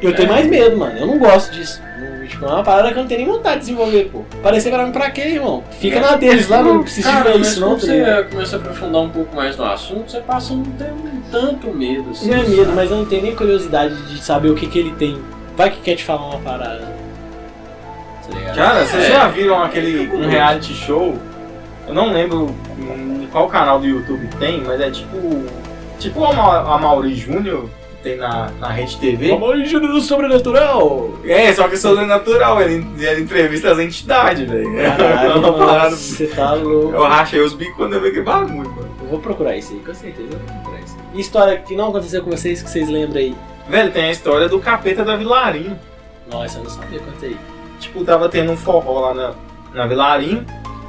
Eu 0.00 0.14
tenho 0.14 0.28
É. 0.28 0.32
mais 0.32 0.46
medo, 0.48 0.76
mano. 0.76 0.96
Eu 0.96 1.06
não 1.08 1.18
gosto 1.18 1.50
disso. 1.52 1.80
Não, 1.98 2.11
Tipo, 2.28 2.44
é 2.46 2.48
uma 2.48 2.62
parada 2.62 2.88
que 2.92 2.98
eu 2.98 3.02
não 3.02 3.08
tenho 3.08 3.20
nem 3.24 3.30
vontade 3.30 3.54
de 3.56 3.60
desenvolver, 3.60 4.10
pô. 4.12 4.22
Parecer 4.42 4.70
pra 4.70 4.84
mim 4.86 4.92
pra 4.92 5.10
quê, 5.10 5.22
irmão? 5.22 5.62
Fica 5.78 6.00
na 6.00 6.16
deles 6.16 6.48
lá, 6.48 6.62
não 6.62 6.82
precisa 6.82 7.10
Cara, 7.10 7.32
ver 7.32 7.40
isso, 7.40 7.60
não, 7.60 7.68
quando 7.70 7.80
tá 7.80 7.86
você 7.86 8.24
começa 8.30 8.56
a 8.56 8.58
aprofundar 8.58 9.02
um 9.02 9.08
pouco 9.10 9.34
mais 9.36 9.56
no 9.56 9.64
assunto, 9.64 10.10
você 10.10 10.20
passa 10.20 10.52
a 10.52 10.56
não 10.56 10.64
ter 10.64 10.92
um 10.92 11.20
tanto 11.30 11.72
medo. 11.74 12.10
Assim, 12.10 12.30
Não 12.30 12.36
é 12.38 12.42
medo, 12.46 12.72
mas 12.74 12.90
eu 12.90 12.96
não 12.98 13.04
tenho 13.06 13.22
nem 13.22 13.34
curiosidade 13.34 13.94
de 14.06 14.22
saber 14.22 14.50
o 14.50 14.54
que, 14.54 14.66
que 14.66 14.78
ele 14.78 14.92
tem. 14.92 15.20
Vai 15.56 15.70
que 15.70 15.80
quer 15.80 15.96
te 15.96 16.04
falar 16.04 16.26
uma 16.26 16.38
parada. 16.38 16.92
Tá? 18.30 18.52
Cara, 18.54 18.84
vocês 18.84 19.04
É. 19.04 19.08
já 19.08 19.28
viram 19.28 19.62
aquele 19.62 20.08
um 20.14 20.28
reality 20.28 20.72
show? 20.74 21.16
Eu 21.86 21.94
não 21.94 22.12
lembro 22.12 22.54
em 22.78 23.26
qual 23.30 23.48
canal 23.48 23.78
do 23.80 23.86
YouTube 23.86 24.28
tem, 24.38 24.60
mas 24.62 24.80
é 24.80 24.90
tipo. 24.90 25.18
Tipo 25.98 26.20
o 26.20 26.24
Ama- 26.24 26.74
Amaury 26.74 27.14
Júnior, 27.14 27.68
tem 28.02 28.16
na, 28.16 28.50
na 28.58 28.68
Rede 28.68 28.96
TV. 28.98 29.30
origem 29.32 29.80
do 29.80 30.00
sobrenatural! 30.00 31.10
É, 31.24 31.52
só 31.52 31.68
que 31.68 31.76
sobrenatural, 31.76 32.60
ele, 32.60 32.86
ele 32.98 33.22
entrevista 33.22 33.70
as 33.70 33.78
entidades, 33.78 34.48
velho. 34.48 34.68
Uma 34.68 35.90
você 35.90 36.26
tá 36.26 36.52
louco. 36.54 36.94
Eu 36.94 37.04
rachei 37.04 37.40
os 37.40 37.54
bicos 37.54 37.76
quando 37.76 37.94
eu 37.94 38.02
vi 38.02 38.10
que 38.10 38.20
bagulho, 38.20 38.70
mano. 38.70 38.90
Eu 39.00 39.08
vou 39.08 39.18
procurar 39.20 39.56
isso 39.56 39.72
aí, 39.72 39.80
com 39.80 39.94
certeza 39.94 40.28
eu 40.32 40.38
vou 40.38 40.48
procurar 40.48 40.80
isso. 40.80 40.96
E 41.14 41.20
história 41.20 41.58
que 41.58 41.76
não 41.76 41.88
aconteceu 41.88 42.22
com 42.22 42.30
vocês, 42.30 42.62
que 42.62 42.68
vocês 42.68 42.88
lembram 42.88 43.20
aí? 43.20 43.34
Velho, 43.68 43.92
tem 43.92 44.04
a 44.04 44.10
história 44.10 44.48
do 44.48 44.58
capeta 44.58 45.04
da 45.04 45.16
Vilarinho. 45.16 45.78
Nossa, 46.30 46.58
eu 46.58 46.64
não 46.64 46.70
sabia 46.70 46.98
quanto 46.98 47.24
aí. 47.24 47.36
Tipo, 47.78 48.04
tava 48.04 48.28
tendo 48.28 48.52
um 48.52 48.56
forró 48.56 49.00
lá 49.00 49.14
na, 49.14 49.34
na 49.74 49.86
Vilarinho, 49.86 50.44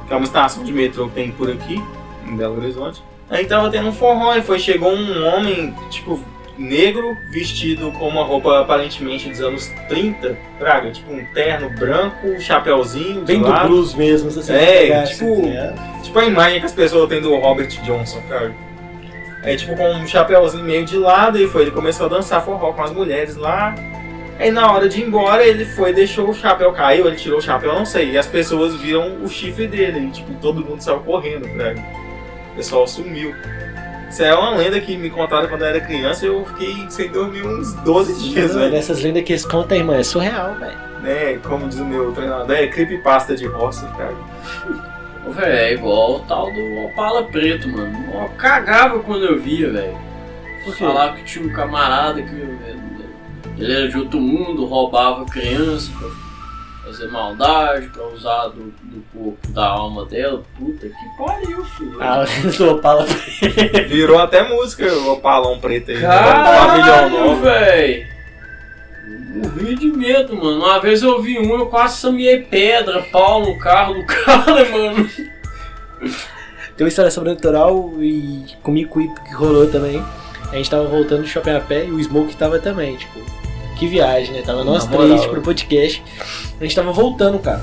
que 0.06 0.12
é 0.12 0.16
uma 0.16 0.24
estação 0.24 0.64
de 0.64 0.72
metrô 0.72 1.08
que 1.08 1.14
tem 1.14 1.30
por 1.30 1.50
aqui, 1.50 1.82
em 2.26 2.36
Belo 2.36 2.56
Horizonte. 2.56 3.02
Aí 3.30 3.46
tava 3.46 3.70
tendo 3.70 3.88
um 3.88 3.92
forró 3.92 4.34
e 4.34 4.42
foi, 4.42 4.58
chegou 4.58 4.92
um 4.92 5.26
homem, 5.26 5.74
tipo, 5.90 6.20
negro, 6.58 7.16
vestido 7.30 7.90
com 7.92 8.08
uma 8.08 8.22
roupa 8.22 8.60
aparentemente 8.60 9.28
dos 9.28 9.40
anos 9.40 9.66
30, 9.88 10.36
praga, 10.58 10.90
tipo 10.90 11.12
um 11.12 11.24
terno 11.34 11.68
branco, 11.70 12.40
chapéuzinho, 12.40 13.20
de 13.20 13.26
Bem 13.32 13.40
do 13.42 13.48
lado. 13.48 13.68
blues 13.68 13.94
mesmo, 13.94 14.28
É, 14.50 15.02
tipo- 15.04 15.32
assim, 15.32 15.50
é. 15.50 15.74
Tipo 16.02 16.18
a 16.18 16.24
imagem 16.24 16.60
que 16.60 16.66
as 16.66 16.72
pessoas 16.72 17.08
têm 17.08 17.20
do 17.20 17.34
Robert 17.36 17.68
Johnson, 17.82 18.20
cara. 18.28 18.52
Aí, 19.42 19.56
tipo, 19.56 19.76
com 19.76 19.90
um 19.90 20.06
chapéuzinho 20.06 20.64
meio 20.64 20.84
de 20.86 20.96
lado, 20.96 21.38
e 21.38 21.46
foi, 21.46 21.62
ele 21.62 21.70
começou 21.70 22.06
a 22.06 22.08
dançar 22.08 22.42
forró 22.42 22.72
com 22.72 22.82
as 22.82 22.92
mulheres 22.92 23.36
lá. 23.36 23.74
Aí, 24.38 24.50
na 24.50 24.72
hora 24.72 24.88
de 24.88 25.00
ir 25.00 25.04
embora, 25.06 25.46
ele 25.46 25.64
foi, 25.66 25.92
deixou 25.92 26.28
o 26.30 26.34
chapéu, 26.34 26.72
caiu, 26.72 27.06
ele 27.06 27.16
tirou 27.16 27.38
o 27.38 27.42
chapéu, 27.42 27.74
não 27.74 27.84
sei. 27.84 28.12
E 28.12 28.18
as 28.18 28.26
pessoas 28.26 28.74
viram 28.76 29.22
o 29.22 29.28
chifre 29.28 29.66
dele, 29.66 30.00
e, 30.06 30.10
tipo, 30.10 30.32
todo 30.40 30.64
mundo 30.64 30.80
saiu 30.80 31.00
correndo, 31.00 31.46
cara. 31.58 31.74
O 32.52 32.56
pessoal 32.56 32.86
sumiu. 32.86 33.34
Isso 34.14 34.22
é 34.22 34.32
uma 34.32 34.50
lenda 34.50 34.80
que 34.80 34.96
me 34.96 35.10
contaram 35.10 35.48
quando 35.48 35.62
eu 35.62 35.66
era 35.66 35.80
criança 35.80 36.24
e 36.24 36.28
eu 36.28 36.44
fiquei 36.44 36.86
sem 36.88 37.10
dormir 37.10 37.44
uns 37.44 37.74
12 37.82 38.30
dias, 38.30 38.52
Não, 38.52 38.60
velho. 38.60 38.70
Dessas 38.70 39.02
lendas 39.02 39.24
que 39.24 39.32
eles 39.32 39.44
contam, 39.44 39.76
irmão, 39.76 39.96
é 39.96 40.04
surreal, 40.04 40.54
velho. 40.54 40.78
Né, 41.02 41.40
como 41.42 41.68
diz 41.68 41.80
o 41.80 41.84
meu 41.84 42.12
treinador, 42.12 42.54
é 42.54 42.68
creepypasta 42.68 43.34
de 43.34 43.44
roça, 43.48 43.88
cara. 43.98 44.14
Velho, 45.30 45.52
é 45.52 45.72
igual 45.72 46.14
o 46.14 46.18
tal 46.20 46.48
do 46.52 46.84
Opala 46.84 47.24
Preto, 47.24 47.68
mano. 47.68 47.92
Eu 48.14 48.28
cagava 48.38 49.00
quando 49.00 49.24
eu 49.24 49.36
via, 49.36 49.72
velho. 49.72 49.98
Falava 50.78 51.16
que 51.16 51.24
tinha 51.24 51.44
um 51.44 51.52
camarada 51.52 52.22
que 52.22 52.34
ele 53.58 53.72
era 53.72 53.88
de 53.88 53.98
outro 53.98 54.20
mundo, 54.20 54.64
roubava 54.64 55.24
criança 55.24 55.90
pra 55.98 56.08
fazer 56.84 57.08
maldade, 57.08 57.88
pra 57.88 58.06
usar 58.08 58.48
do, 58.48 58.64
do 58.82 59.02
corpo 59.12 59.48
da 59.48 59.66
alma 59.66 60.04
dela. 60.04 60.42
Puta 60.58 60.86
que 60.88 61.16
pariu, 61.18 61.64
filho. 61.64 62.02
A 62.02 62.18
lenda 62.18 62.52
do 62.52 62.70
Opala 62.72 63.06
Virou 63.88 64.18
até 64.18 64.46
música, 64.48 64.86
o 64.92 65.12
opalão 65.12 65.58
preto 65.58 65.90
aí. 65.90 66.00
Pavilhão 66.00 66.84
Caralho, 66.84 67.10
novo. 67.10 67.42
velho. 67.42 68.14
Morri 69.34 69.74
de 69.74 69.86
medo, 69.88 70.36
mano. 70.36 70.64
Uma 70.64 70.78
vez 70.80 71.02
eu 71.02 71.20
vi 71.20 71.38
um, 71.38 71.58
eu 71.58 71.66
quase 71.66 71.96
sameei 71.98 72.42
pedra, 72.42 73.02
pau 73.10 73.40
no 73.40 73.58
carro 73.58 73.94
do 73.94 74.04
cara, 74.06 74.64
mano. 74.70 75.08
Tem 76.76 76.84
uma 76.84 76.88
história 76.88 77.10
sobrenatural 77.10 77.94
e 78.00 78.44
comigo 78.62 79.00
e 79.00 79.08
que 79.08 79.34
rolou 79.34 79.68
também. 79.68 80.04
A 80.52 80.56
gente 80.56 80.70
tava 80.70 80.84
voltando 80.84 81.22
do 81.22 81.28
shopping 81.28 81.50
a 81.50 81.60
pé 81.60 81.84
e 81.84 81.90
o 81.90 82.02
Smoke 82.02 82.36
tava 82.36 82.58
também, 82.60 82.96
tipo. 82.96 83.43
Que 83.76 83.86
viagem, 83.86 84.34
né? 84.34 84.42
Tava 84.42 84.64
nós 84.64 84.86
três 84.86 85.08
moral. 85.08 85.28
pro 85.28 85.42
podcast. 85.42 86.02
A 86.60 86.64
gente 86.64 86.74
tava 86.74 86.92
voltando, 86.92 87.38
cara. 87.38 87.62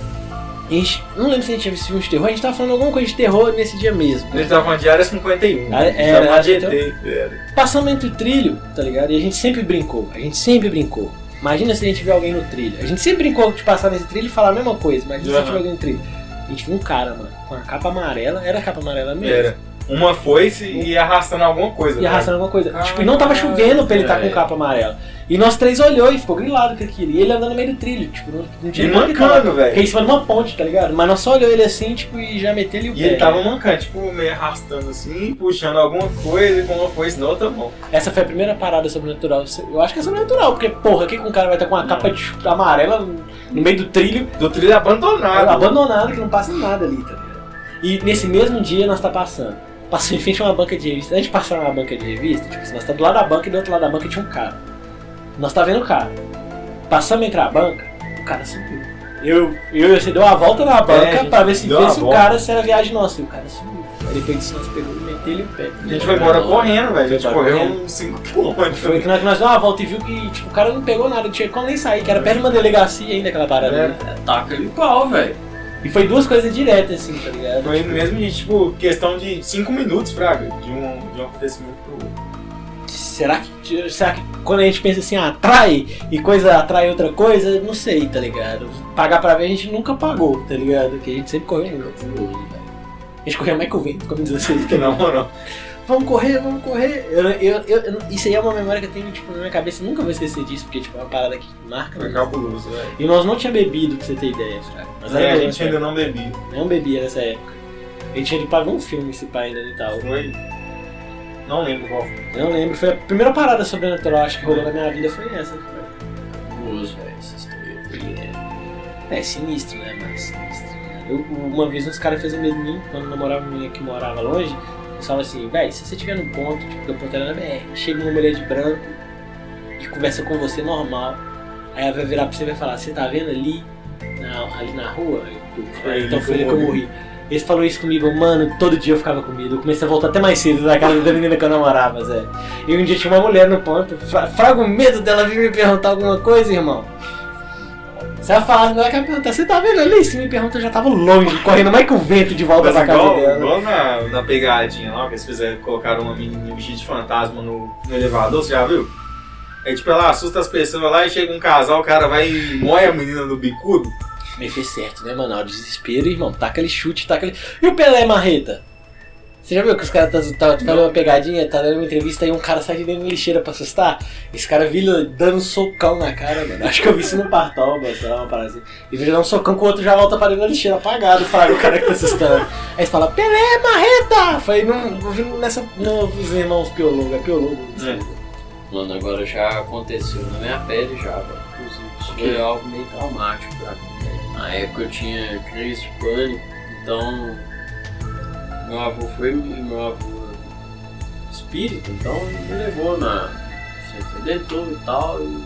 E 0.69 0.75
a 0.75 0.79
gente, 0.79 1.03
não 1.17 1.27
lembro 1.27 1.43
se 1.43 1.51
a 1.51 1.55
gente 1.55 1.63
tinha 1.63 1.71
visto 1.73 1.87
filme 1.87 2.01
de 2.01 2.09
terror, 2.09 2.27
a 2.27 2.29
gente 2.29 2.41
tava 2.41 2.55
falando 2.55 2.71
alguma 2.71 2.91
coisa 2.91 3.07
de 3.07 3.15
terror 3.15 3.53
nesse 3.53 3.77
dia 3.77 3.91
mesmo. 3.91 4.29
Eles 4.31 4.43
estavam 4.43 4.63
falando 4.63 4.79
de 4.79 4.89
área 4.89 5.03
51. 5.03 5.67
Ah, 5.69 5.83
era, 5.83 5.89
estavam 5.89 6.33
era, 6.33 6.57
então-. 6.57 7.11
Era. 7.11 7.31
Passamos 7.53 7.91
entre 7.91 8.07
o 8.07 8.11
trilho, 8.11 8.57
tá 8.73 8.81
ligado? 8.81 9.11
E 9.11 9.17
a 9.17 9.19
gente 9.19 9.35
sempre 9.35 9.63
brincou, 9.63 10.09
a 10.15 10.19
gente 10.19 10.37
sempre 10.37 10.69
brincou. 10.69 11.11
Imagina 11.41 11.75
se 11.75 11.83
a 11.83 11.87
gente 11.87 12.03
vê 12.03 12.11
alguém 12.11 12.33
no 12.33 12.43
trilho. 12.43 12.77
A 12.79 12.85
gente 12.85 13.01
sempre 13.01 13.23
brincou 13.23 13.51
de 13.51 13.63
passar 13.63 13.89
nesse 13.89 14.05
trilho 14.05 14.27
e 14.27 14.29
falar 14.29 14.49
a 14.49 14.53
mesma 14.53 14.75
coisa. 14.75 15.03
Imagina 15.05 15.29
se 15.29 15.35
a 15.35 15.39
gente 15.39 15.51
vê 15.51 15.57
alguém 15.57 15.71
no 15.73 15.77
trilho. 15.77 16.01
A 16.45 16.49
gente 16.49 16.65
viu 16.65 16.75
um 16.75 16.79
cara, 16.79 17.15
mano, 17.15 17.29
com 17.49 17.55
a 17.55 17.59
capa 17.59 17.89
amarela. 17.89 18.41
Era 18.45 18.59
a 18.59 18.61
capa 18.61 18.79
amarela 18.79 19.15
mesmo? 19.15 19.35
Era. 19.35 19.57
Uma 19.89 20.13
foice 20.13 20.65
e 20.65 20.91
ia 20.91 21.01
arrastando 21.01 21.43
alguma 21.43 21.71
coisa. 21.71 21.99
E 21.99 22.03
né? 22.03 22.07
arrastando 22.07 22.37
alguma 22.37 22.51
coisa. 22.51 22.69
Caralho, 22.69 22.87
tipo, 22.87 23.01
e 23.01 23.05
não 23.05 23.17
tava 23.17 23.35
chovendo 23.35 23.85
pra 23.85 23.95
ele 23.95 24.05
estar 24.05 24.15
com 24.15 24.21
velho. 24.21 24.33
capa 24.33 24.53
amarela. 24.53 24.97
E 25.31 25.37
nós 25.37 25.55
três 25.55 25.79
olhou 25.79 26.11
e 26.11 26.19
ficou 26.19 26.35
grilado 26.35 26.75
com 26.75 26.83
aquilo. 26.83 27.09
E 27.13 27.21
ele 27.21 27.31
andando 27.31 27.51
no 27.51 27.55
meio 27.55 27.71
do 27.73 27.79
trilho, 27.79 28.09
tipo, 28.11 28.29
não, 28.31 28.45
não 28.61 28.69
E 28.69 28.71
tinha 28.73 28.91
tava- 28.91 29.07
mancando, 29.07 29.41
Porque 29.43 29.61
velho. 29.61 29.81
em 29.81 29.85
cima 29.85 30.01
de 30.01 30.07
uma 30.11 30.25
ponte, 30.25 30.57
tá 30.57 30.63
ligado? 30.65 30.93
Mas 30.93 31.07
nós 31.07 31.19
só 31.21 31.35
olhou 31.35 31.49
ele 31.49 31.63
assim, 31.63 31.95
tipo, 31.95 32.19
e 32.19 32.37
já 32.37 32.53
meteu 32.53 32.81
ele 32.81 32.89
o 32.89 32.93
E 32.93 32.97
pé. 32.97 33.03
ele 33.07 33.15
tava 33.15 33.41
mancando, 33.41 33.77
tipo, 33.77 34.11
meio 34.11 34.31
arrastando 34.33 34.89
assim, 34.89 35.33
puxando 35.35 35.77
alguma 35.77 36.09
coisa 36.21 36.63
com 36.63 36.73
uma 36.73 36.89
foice 36.89 37.17
na 37.17 37.27
outra 37.29 37.49
mão. 37.49 37.71
Essa 37.93 38.11
foi 38.11 38.23
a 38.23 38.25
primeira 38.25 38.55
parada 38.55 38.89
sobrenatural. 38.89 39.45
Eu 39.71 39.81
acho 39.81 39.93
que 39.93 40.01
é 40.01 40.03
sobrenatural, 40.03 40.51
porque, 40.51 40.67
porra, 40.67 41.07
que 41.07 41.17
que 41.17 41.23
um 41.25 41.31
cara 41.31 41.47
vai 41.47 41.55
estar 41.55 41.67
com 41.67 41.75
uma 41.75 41.85
capa 41.85 42.09
de 42.11 42.29
amarela 42.43 42.99
no 42.99 43.61
meio 43.61 43.77
do 43.77 43.85
trilho 43.85 44.27
Do 44.37 44.49
trilho 44.49 44.75
abandonado. 44.75 45.47
abandonado 45.47 46.11
que 46.11 46.19
não 46.19 46.27
passa 46.27 46.51
nada 46.51 46.83
ali, 46.83 46.97
tá 47.03 47.09
ligado? 47.11 47.31
E 47.83 47.99
nesse 48.03 48.27
mesmo 48.27 48.59
dia 48.59 48.85
nós 48.85 48.99
tá 48.99 49.07
passando. 49.09 49.55
Passou 49.89 50.17
em 50.17 50.19
frente 50.19 50.41
a 50.41 50.45
uma 50.45 50.53
banca 50.53 50.77
de 50.77 50.89
revista. 50.89 51.13
Antes 51.15 51.27
de 51.27 51.31
passar 51.31 51.57
numa 51.57 51.71
banca 51.73 51.95
de 51.95 52.03
revista, 52.05 52.49
tipo 52.49 52.73
nós 52.73 52.83
tá 52.83 52.91
do 52.91 53.01
lado 53.01 53.13
da 53.13 53.23
banca 53.23 53.47
e 53.47 53.51
do 53.51 53.55
outro 53.57 53.71
lado 53.71 53.81
da 53.81 53.89
banca 53.89 54.09
tinha 54.09 54.23
um 54.25 54.27
cara. 54.27 54.55
Nós 55.37 55.53
tá 55.53 55.63
vendo 55.63 55.81
o 55.81 55.85
cara. 55.85 56.11
Passamos 56.89 57.25
entre 57.25 57.39
a 57.39 57.49
banca, 57.49 57.85
o 58.19 58.25
cara 58.25 58.45
sumiu. 58.45 58.81
Eu, 59.23 59.55
eu 59.71 59.95
e 59.95 59.99
você 59.99 60.11
deu 60.11 60.23
uma 60.23 60.35
volta 60.35 60.65
na 60.65 60.81
banca 60.81 61.05
É, 61.05 61.13
a 61.13 61.15
gente 61.17 61.29
pra 61.29 61.43
ver 61.43 61.55
se 61.55 61.67
se 61.67 62.01
o 62.01 62.09
cara 62.09 62.39
se 62.39 62.51
era 62.51 62.61
viagem 62.61 62.93
nossa. 62.93 63.21
E 63.21 63.23
o 63.23 63.27
cara 63.27 63.47
sumiu. 63.47 63.85
Aí 64.07 64.15
depois 64.15 64.39
disso 64.39 64.57
nós 64.57 64.67
pegou 64.69 64.93
e 64.95 64.99
meteu 64.99 65.33
ele 65.33 65.43
o 65.43 65.47
pé. 65.47 65.69
A 65.83 65.87
gente 65.87 66.05
foi 66.05 66.15
embora 66.15 66.41
correndo, 66.41 66.93
velho. 66.93 67.05
A 67.05 67.07
gente 67.07 67.23
Foi 67.23 67.33
correu 67.33 67.61
uns 67.61 67.91
5km. 67.91 68.73
Foi 68.73 68.99
que 68.99 69.07
nós, 69.07 69.23
nós 69.23 69.37
deu 69.37 69.47
uma 69.47 69.59
volta 69.59 69.83
e 69.83 69.85
viu 69.85 69.99
que 69.99 70.29
tipo, 70.31 70.49
o 70.49 70.51
cara 70.51 70.73
não 70.73 70.81
pegou 70.81 71.07
nada, 71.07 71.23
não 71.23 71.31
tinha 71.31 71.47
como 71.49 71.67
nem 71.67 71.77
sair, 71.77 72.03
que 72.03 72.09
era 72.09 72.19
perto 72.19 72.37
de 72.37 72.43
uma 72.43 72.51
delegacia 72.51 73.13
ainda 73.13 73.29
aquela 73.29 73.47
parada. 73.47 73.75
É. 73.75 73.85
ali. 73.85 74.21
Taca 74.25 74.53
ele 74.53 74.69
pau, 74.69 75.07
velho. 75.07 75.35
E 75.83 75.89
foi 75.89 76.07
duas 76.07 76.27
coisas 76.27 76.53
diretas, 76.53 77.01
assim, 77.01 77.17
tá 77.17 77.31
ligado? 77.31 77.63
Foi 77.63 77.81
no 77.81 77.93
mesmo 77.93 78.17
dia, 78.17 78.29
tipo, 78.29 78.71
questão 78.77 79.17
de 79.17 79.43
5 79.43 79.71
minutos, 79.71 80.11
Fraga, 80.11 80.47
de 80.61 80.69
um, 80.69 80.99
de 81.13 81.21
um 81.21 81.25
acontecimento 81.25 81.75
pro 81.85 81.93
outro. 81.93 82.31
Será 82.87 83.39
que, 83.63 83.89
será 83.89 84.11
que 84.11 84.21
quando 84.43 84.59
a 84.59 84.63
gente 84.63 84.81
pensa 84.81 84.99
assim, 84.99 85.15
ah, 85.15 85.27
atrai 85.29 85.87
e 86.11 86.19
coisa 86.19 86.57
atrai 86.57 86.89
outra 86.89 87.11
coisa, 87.11 87.59
não 87.61 87.73
sei, 87.73 88.07
tá 88.07 88.19
ligado? 88.19 88.67
Pagar 88.95 89.19
pra 89.21 89.35
ver 89.35 89.45
a 89.45 89.47
gente 89.47 89.71
nunca 89.71 89.93
pagou, 89.93 90.41
tá 90.47 90.55
ligado? 90.55 90.91
Porque 90.91 91.11
a 91.11 91.13
gente 91.15 91.29
sempre 91.29 91.47
correu 91.47 91.77
velho. 92.27 92.61
A 93.17 93.23
gente 93.29 93.37
correu 93.37 93.57
mais 93.57 93.69
que 93.69 93.75
o 93.75 93.79
vento, 93.79 94.05
como 94.07 94.23
diz 94.23 94.33
assim. 94.33 94.65
tá 94.67 94.77
Não, 94.77 94.97
não. 94.97 95.27
Vamos 95.87 96.05
correr, 96.07 96.39
vamos 96.39 96.63
correr. 96.63 97.07
Eu, 97.11 97.29
eu, 97.31 97.57
eu- 97.67 97.97
isso 98.09 98.27
aí 98.27 98.35
é 98.35 98.39
uma 98.39 98.53
memória 98.53 98.79
que 98.79 98.87
eu 98.87 98.91
tenho 98.91 99.11
tipo, 99.11 99.31
na 99.31 99.39
minha 99.39 99.49
cabeça, 99.49 99.83
nunca 99.83 100.01
vou 100.01 100.11
esquecer 100.11 100.43
disso, 100.45 100.63
porque 100.65 100.79
tipo, 100.79 100.97
é 100.97 101.01
uma 101.01 101.09
parada 101.09 101.37
que 101.37 101.47
marca. 101.67 101.99
Foi 101.99 102.07
né? 102.07 102.13
cabuloso, 102.13 102.69
velho. 102.69 102.87
E 102.99 103.05
nós 103.05 103.25
não 103.25 103.35
tinha 103.35 103.51
bebido, 103.51 103.95
pra 103.97 104.05
você 104.05 104.13
ter 104.13 104.27
ideia, 104.27 104.61
Fraga. 104.63 104.87
Nós 105.01 105.15
É, 105.15 105.31
a 105.31 105.35
gente 105.37 105.61
ainda 105.63 105.75
época. 105.75 105.87
não 105.87 105.95
bebia. 105.95 106.31
não 106.53 106.67
bebia 106.67 107.01
nessa 107.01 107.19
época. 107.19 107.51
A 108.13 108.17
gente 108.17 108.35
ver 108.63 108.71
um 108.71 108.79
filme 108.79 109.09
esse 109.09 109.25
pai 109.25 109.47
ainda 109.49 109.59
e 109.59 109.75
tal. 109.77 109.99
Foi. 110.01 110.33
Não 111.47 111.63
lembro 111.63 111.87
qual 111.87 112.01
foi. 112.01 112.25
Eu 112.35 112.45
não 112.45 112.51
lembro, 112.51 112.75
foi 112.75 112.89
a 112.89 112.95
primeira 112.95 113.33
parada 113.33 113.63
sobrenatural 113.65 114.23
acho 114.23 114.39
que 114.39 114.45
rolou 114.45 114.63
na 114.63 114.71
minha 114.71 114.91
vida 114.91 115.09
foi 115.09 115.25
essa. 115.35 115.55
Gostoso, 115.55 116.97
velho, 116.97 117.15
essa 117.19 117.35
história. 117.35 118.31
É, 119.09 119.19
é 119.19 119.23
sinistro, 119.23 119.77
né, 119.79 119.93
mano? 119.93 120.17
Sinistro. 120.17 120.67
né? 120.67 121.05
Eu, 121.09 121.17
uma 121.17 121.67
vez 121.69 121.87
uns 121.87 121.99
caras 121.99 122.21
fez 122.21 122.33
medo 122.33 122.55
em 122.55 122.63
mim, 122.63 122.81
quando 122.91 123.03
eu 123.03 123.09
namorava 123.09 123.41
uma 123.41 123.51
menina 123.51 123.71
que 123.73 123.83
morava 123.83 124.21
longe, 124.21 124.55
eles 124.93 125.07
falavam 125.07 125.21
assim, 125.21 125.49
véi, 125.49 125.71
se 125.71 125.85
você 125.85 125.95
estiver 125.95 126.15
no 126.15 126.29
ponto, 126.31 126.59
tipo, 126.59 126.85
que 126.85 126.91
o 126.91 126.95
ponto 126.95 127.15
era 127.15 127.25
na 127.25 127.33
BR, 127.33 127.75
chega 127.75 128.01
uma 128.01 128.11
mulher 128.11 128.33
de 128.33 128.43
branco 128.45 128.79
e 129.79 129.87
conversa 129.87 130.23
com 130.23 130.37
você 130.37 130.61
normal, 130.61 131.15
aí 131.75 131.85
ela 131.85 131.93
vai 131.93 132.05
virar 132.05 132.23
pra 132.27 132.31
você 132.31 132.43
e 132.43 132.45
vai 132.45 132.55
falar, 132.55 132.77
você 132.77 132.91
tá 132.91 133.07
vendo 133.07 133.29
ali, 133.29 133.63
na, 134.19 134.43
ali 134.57 134.71
na 134.73 134.91
rua? 134.91 135.23
Eu, 135.83 135.91
ali 135.91 136.05
então 136.05 136.21
foi 136.21 136.35
ali 136.35 136.43
eu 136.43 136.49
que 136.49 136.53
eu 136.55 136.61
morri. 136.61 136.89
Eles 137.31 137.43
falaram 137.43 137.65
isso 137.65 137.79
comigo, 137.79 138.13
mano, 138.13 138.53
todo 138.59 138.77
dia 138.77 138.93
eu 138.93 138.97
ficava 138.97 139.21
com 139.23 139.31
medo. 139.31 139.55
Eu 139.55 139.61
comecei 139.61 139.87
a 139.87 139.89
voltar 139.89 140.07
até 140.09 140.19
mais 140.19 140.37
cedo 140.37 140.63
da 140.65 140.77
casa 140.77 140.99
da 140.99 141.13
menina 141.13 141.37
que 141.37 141.45
eu 141.45 141.49
namorava, 141.49 142.03
Zé. 142.03 142.25
E 142.67 142.75
um 142.75 142.83
dia 142.83 142.95
tinha 142.97 143.13
uma 143.13 143.21
mulher 143.21 143.47
no 143.47 143.61
ponto, 143.61 143.95
fra- 143.97 144.27
fraga 144.27 144.61
o 144.61 144.67
medo 144.67 144.99
dela 144.99 145.23
vir 145.23 145.39
me 145.39 145.49
perguntar 145.49 145.89
alguma 145.91 146.17
coisa, 146.19 146.51
irmão. 146.51 146.83
Você 148.21 148.33
vai 148.33 148.41
falar, 148.43 148.67
não 148.75 148.83
vai 148.83 148.91
perguntar, 148.91 149.31
você 149.33 149.45
tá 149.45 149.59
vendo 149.61 149.79
ali 149.79 149.95
em 149.99 150.03
cima 150.03 150.23
e 150.23 150.29
pergunta, 150.29 150.57
eu 150.57 150.61
já 150.61 150.69
tava 150.69 150.89
longe, 150.89 151.35
correndo 151.39 151.71
mais 151.71 151.87
que 151.87 151.93
o 151.93 151.97
vento 151.97 152.35
de 152.35 152.43
volta 152.43 152.65
Mas 152.71 152.73
pra 152.75 152.85
casa 152.85 152.99
igual, 152.99 153.15
dela. 153.15 153.37
igual 153.37 153.61
na, 153.61 154.01
na 154.09 154.23
pegadinha 154.23 154.93
lá, 154.93 155.05
que 155.07 155.13
eles 155.13 155.25
fizeram, 155.25 155.57
colocaram 155.61 156.03
uma 156.03 156.15
menininha 156.15 156.53
vestida 156.53 156.77
de 156.77 156.85
fantasma 156.85 157.41
no, 157.41 157.73
no 157.87 157.95
elevador, 157.95 158.43
você 158.43 158.51
já 158.51 158.63
viu? 158.65 158.87
É 159.65 159.73
tipo, 159.73 159.89
ela 159.89 160.09
assusta 160.09 160.39
as 160.39 160.47
pessoas 160.47 160.83
lá 160.83 161.05
e 161.05 161.09
chega 161.09 161.33
um 161.33 161.39
casal, 161.39 161.79
o 161.79 161.83
cara 161.83 162.07
vai 162.07 162.29
e 162.29 162.55
moe 162.57 162.83
a 162.85 162.91
menina 162.91 163.25
no 163.25 163.37
bicudo. 163.37 163.89
Mas 164.41 164.55
fez 164.55 164.69
certo, 164.69 165.05
né, 165.05 165.13
mano? 165.13 165.35
Hora 165.35 165.43
do 165.43 165.51
desespero, 165.51 166.07
irmão, 166.07 166.31
taca 166.31 166.47
aquele 166.47 166.67
chute, 166.67 167.05
taca 167.05 167.27
aquele. 167.27 167.39
E 167.61 167.67
o 167.67 167.75
Pelé 167.75 168.05
Marreta? 168.05 168.63
Você 169.43 169.55
já 169.55 169.61
viu 169.61 169.75
que 169.75 169.83
os 169.83 169.89
caras 169.89 170.11
tá, 170.11 170.19
tá 170.37 170.57
fazendo 170.57 170.81
uma 170.81 170.89
pegadinha, 170.89 171.47
tá 171.47 171.61
dando 171.61 171.75
uma 171.75 171.85
entrevista 171.85 172.25
e 172.25 172.31
um 172.31 172.39
cara 172.39 172.61
sai 172.61 172.77
de 172.77 172.83
dentro 172.85 173.03
da 173.03 173.09
lixeira 173.09 173.39
pra 173.39 173.51
assustar? 173.51 173.99
Esse 174.33 174.47
cara 174.47 174.67
vira 174.67 175.03
dando 175.03 175.37
um 175.37 175.41
socão 175.41 175.99
na 175.99 176.13
cara, 176.13 176.45
mano. 176.45 176.65
Acho 176.65 176.81
que 176.81 176.87
eu 176.87 176.95
vi 176.95 177.01
isso 177.01 177.17
no 177.17 177.29
Partoba, 177.29 177.93
sei 177.93 178.09
lá, 178.09 178.17
uma 178.17 178.27
parada 178.27 178.49
assim. 178.49 178.61
E 178.91 178.97
vira 178.97 179.11
dar 179.11 179.19
um 179.19 179.23
socão 179.23 179.55
com 179.55 179.65
o 179.65 179.67
outro 179.67 179.83
já 179.83 179.95
volta 179.95 180.17
pra 180.17 180.27
dentro 180.29 180.41
da 180.41 180.47
lixeira 180.47 180.77
apagado, 180.77 181.23
fala 181.25 181.53
o 181.53 181.59
cara 181.59 181.79
que 181.79 181.85
tá 181.85 181.91
assustando. 181.91 182.47
Aí 182.77 182.85
você 182.85 182.91
fala, 182.91 183.11
Pelé 183.11 183.59
Marreta! 183.59 184.39
Foi 184.39 184.63
não, 184.63 184.91
não 184.91 185.11
vi 185.11 185.23
nessa. 185.23 185.63
Não, 185.77 186.05
os 186.05 186.31
irmãos 186.31 186.69
Piologo, 186.69 187.13
é 187.13 187.19
Piologo. 187.19 187.67
Mano, 188.71 188.93
agora 188.93 189.23
já 189.23 189.49
aconteceu 189.59 190.23
na 190.23 190.39
minha 190.39 190.59
pele 190.61 190.95
já, 190.97 191.17
velho. 191.17 191.41
Inclusive, 191.53 191.85
isso 191.99 192.13
foi 192.13 192.41
algo 192.41 192.67
meio 192.69 192.85
traumático 192.85 193.55
pra 193.57 193.71
mim. 193.71 193.90
Na 194.41 194.49
época 194.49 194.81
eu 194.81 194.89
tinha 194.89 195.39
crise 195.43 195.81
de 195.81 195.89
pânico, 195.99 196.43
então 196.81 197.37
meu 198.67 198.79
avô 198.79 199.07
foi 199.09 199.33
meu 199.33 199.87
avô 199.89 200.29
espírita, 201.31 201.91
então 201.91 202.25
me 202.25 202.51
levou 202.51 202.97
na 202.97 203.29
centro 203.91 204.23
redentor 204.23 204.67
e 204.71 204.75
tal, 204.83 205.21
e 205.21 205.45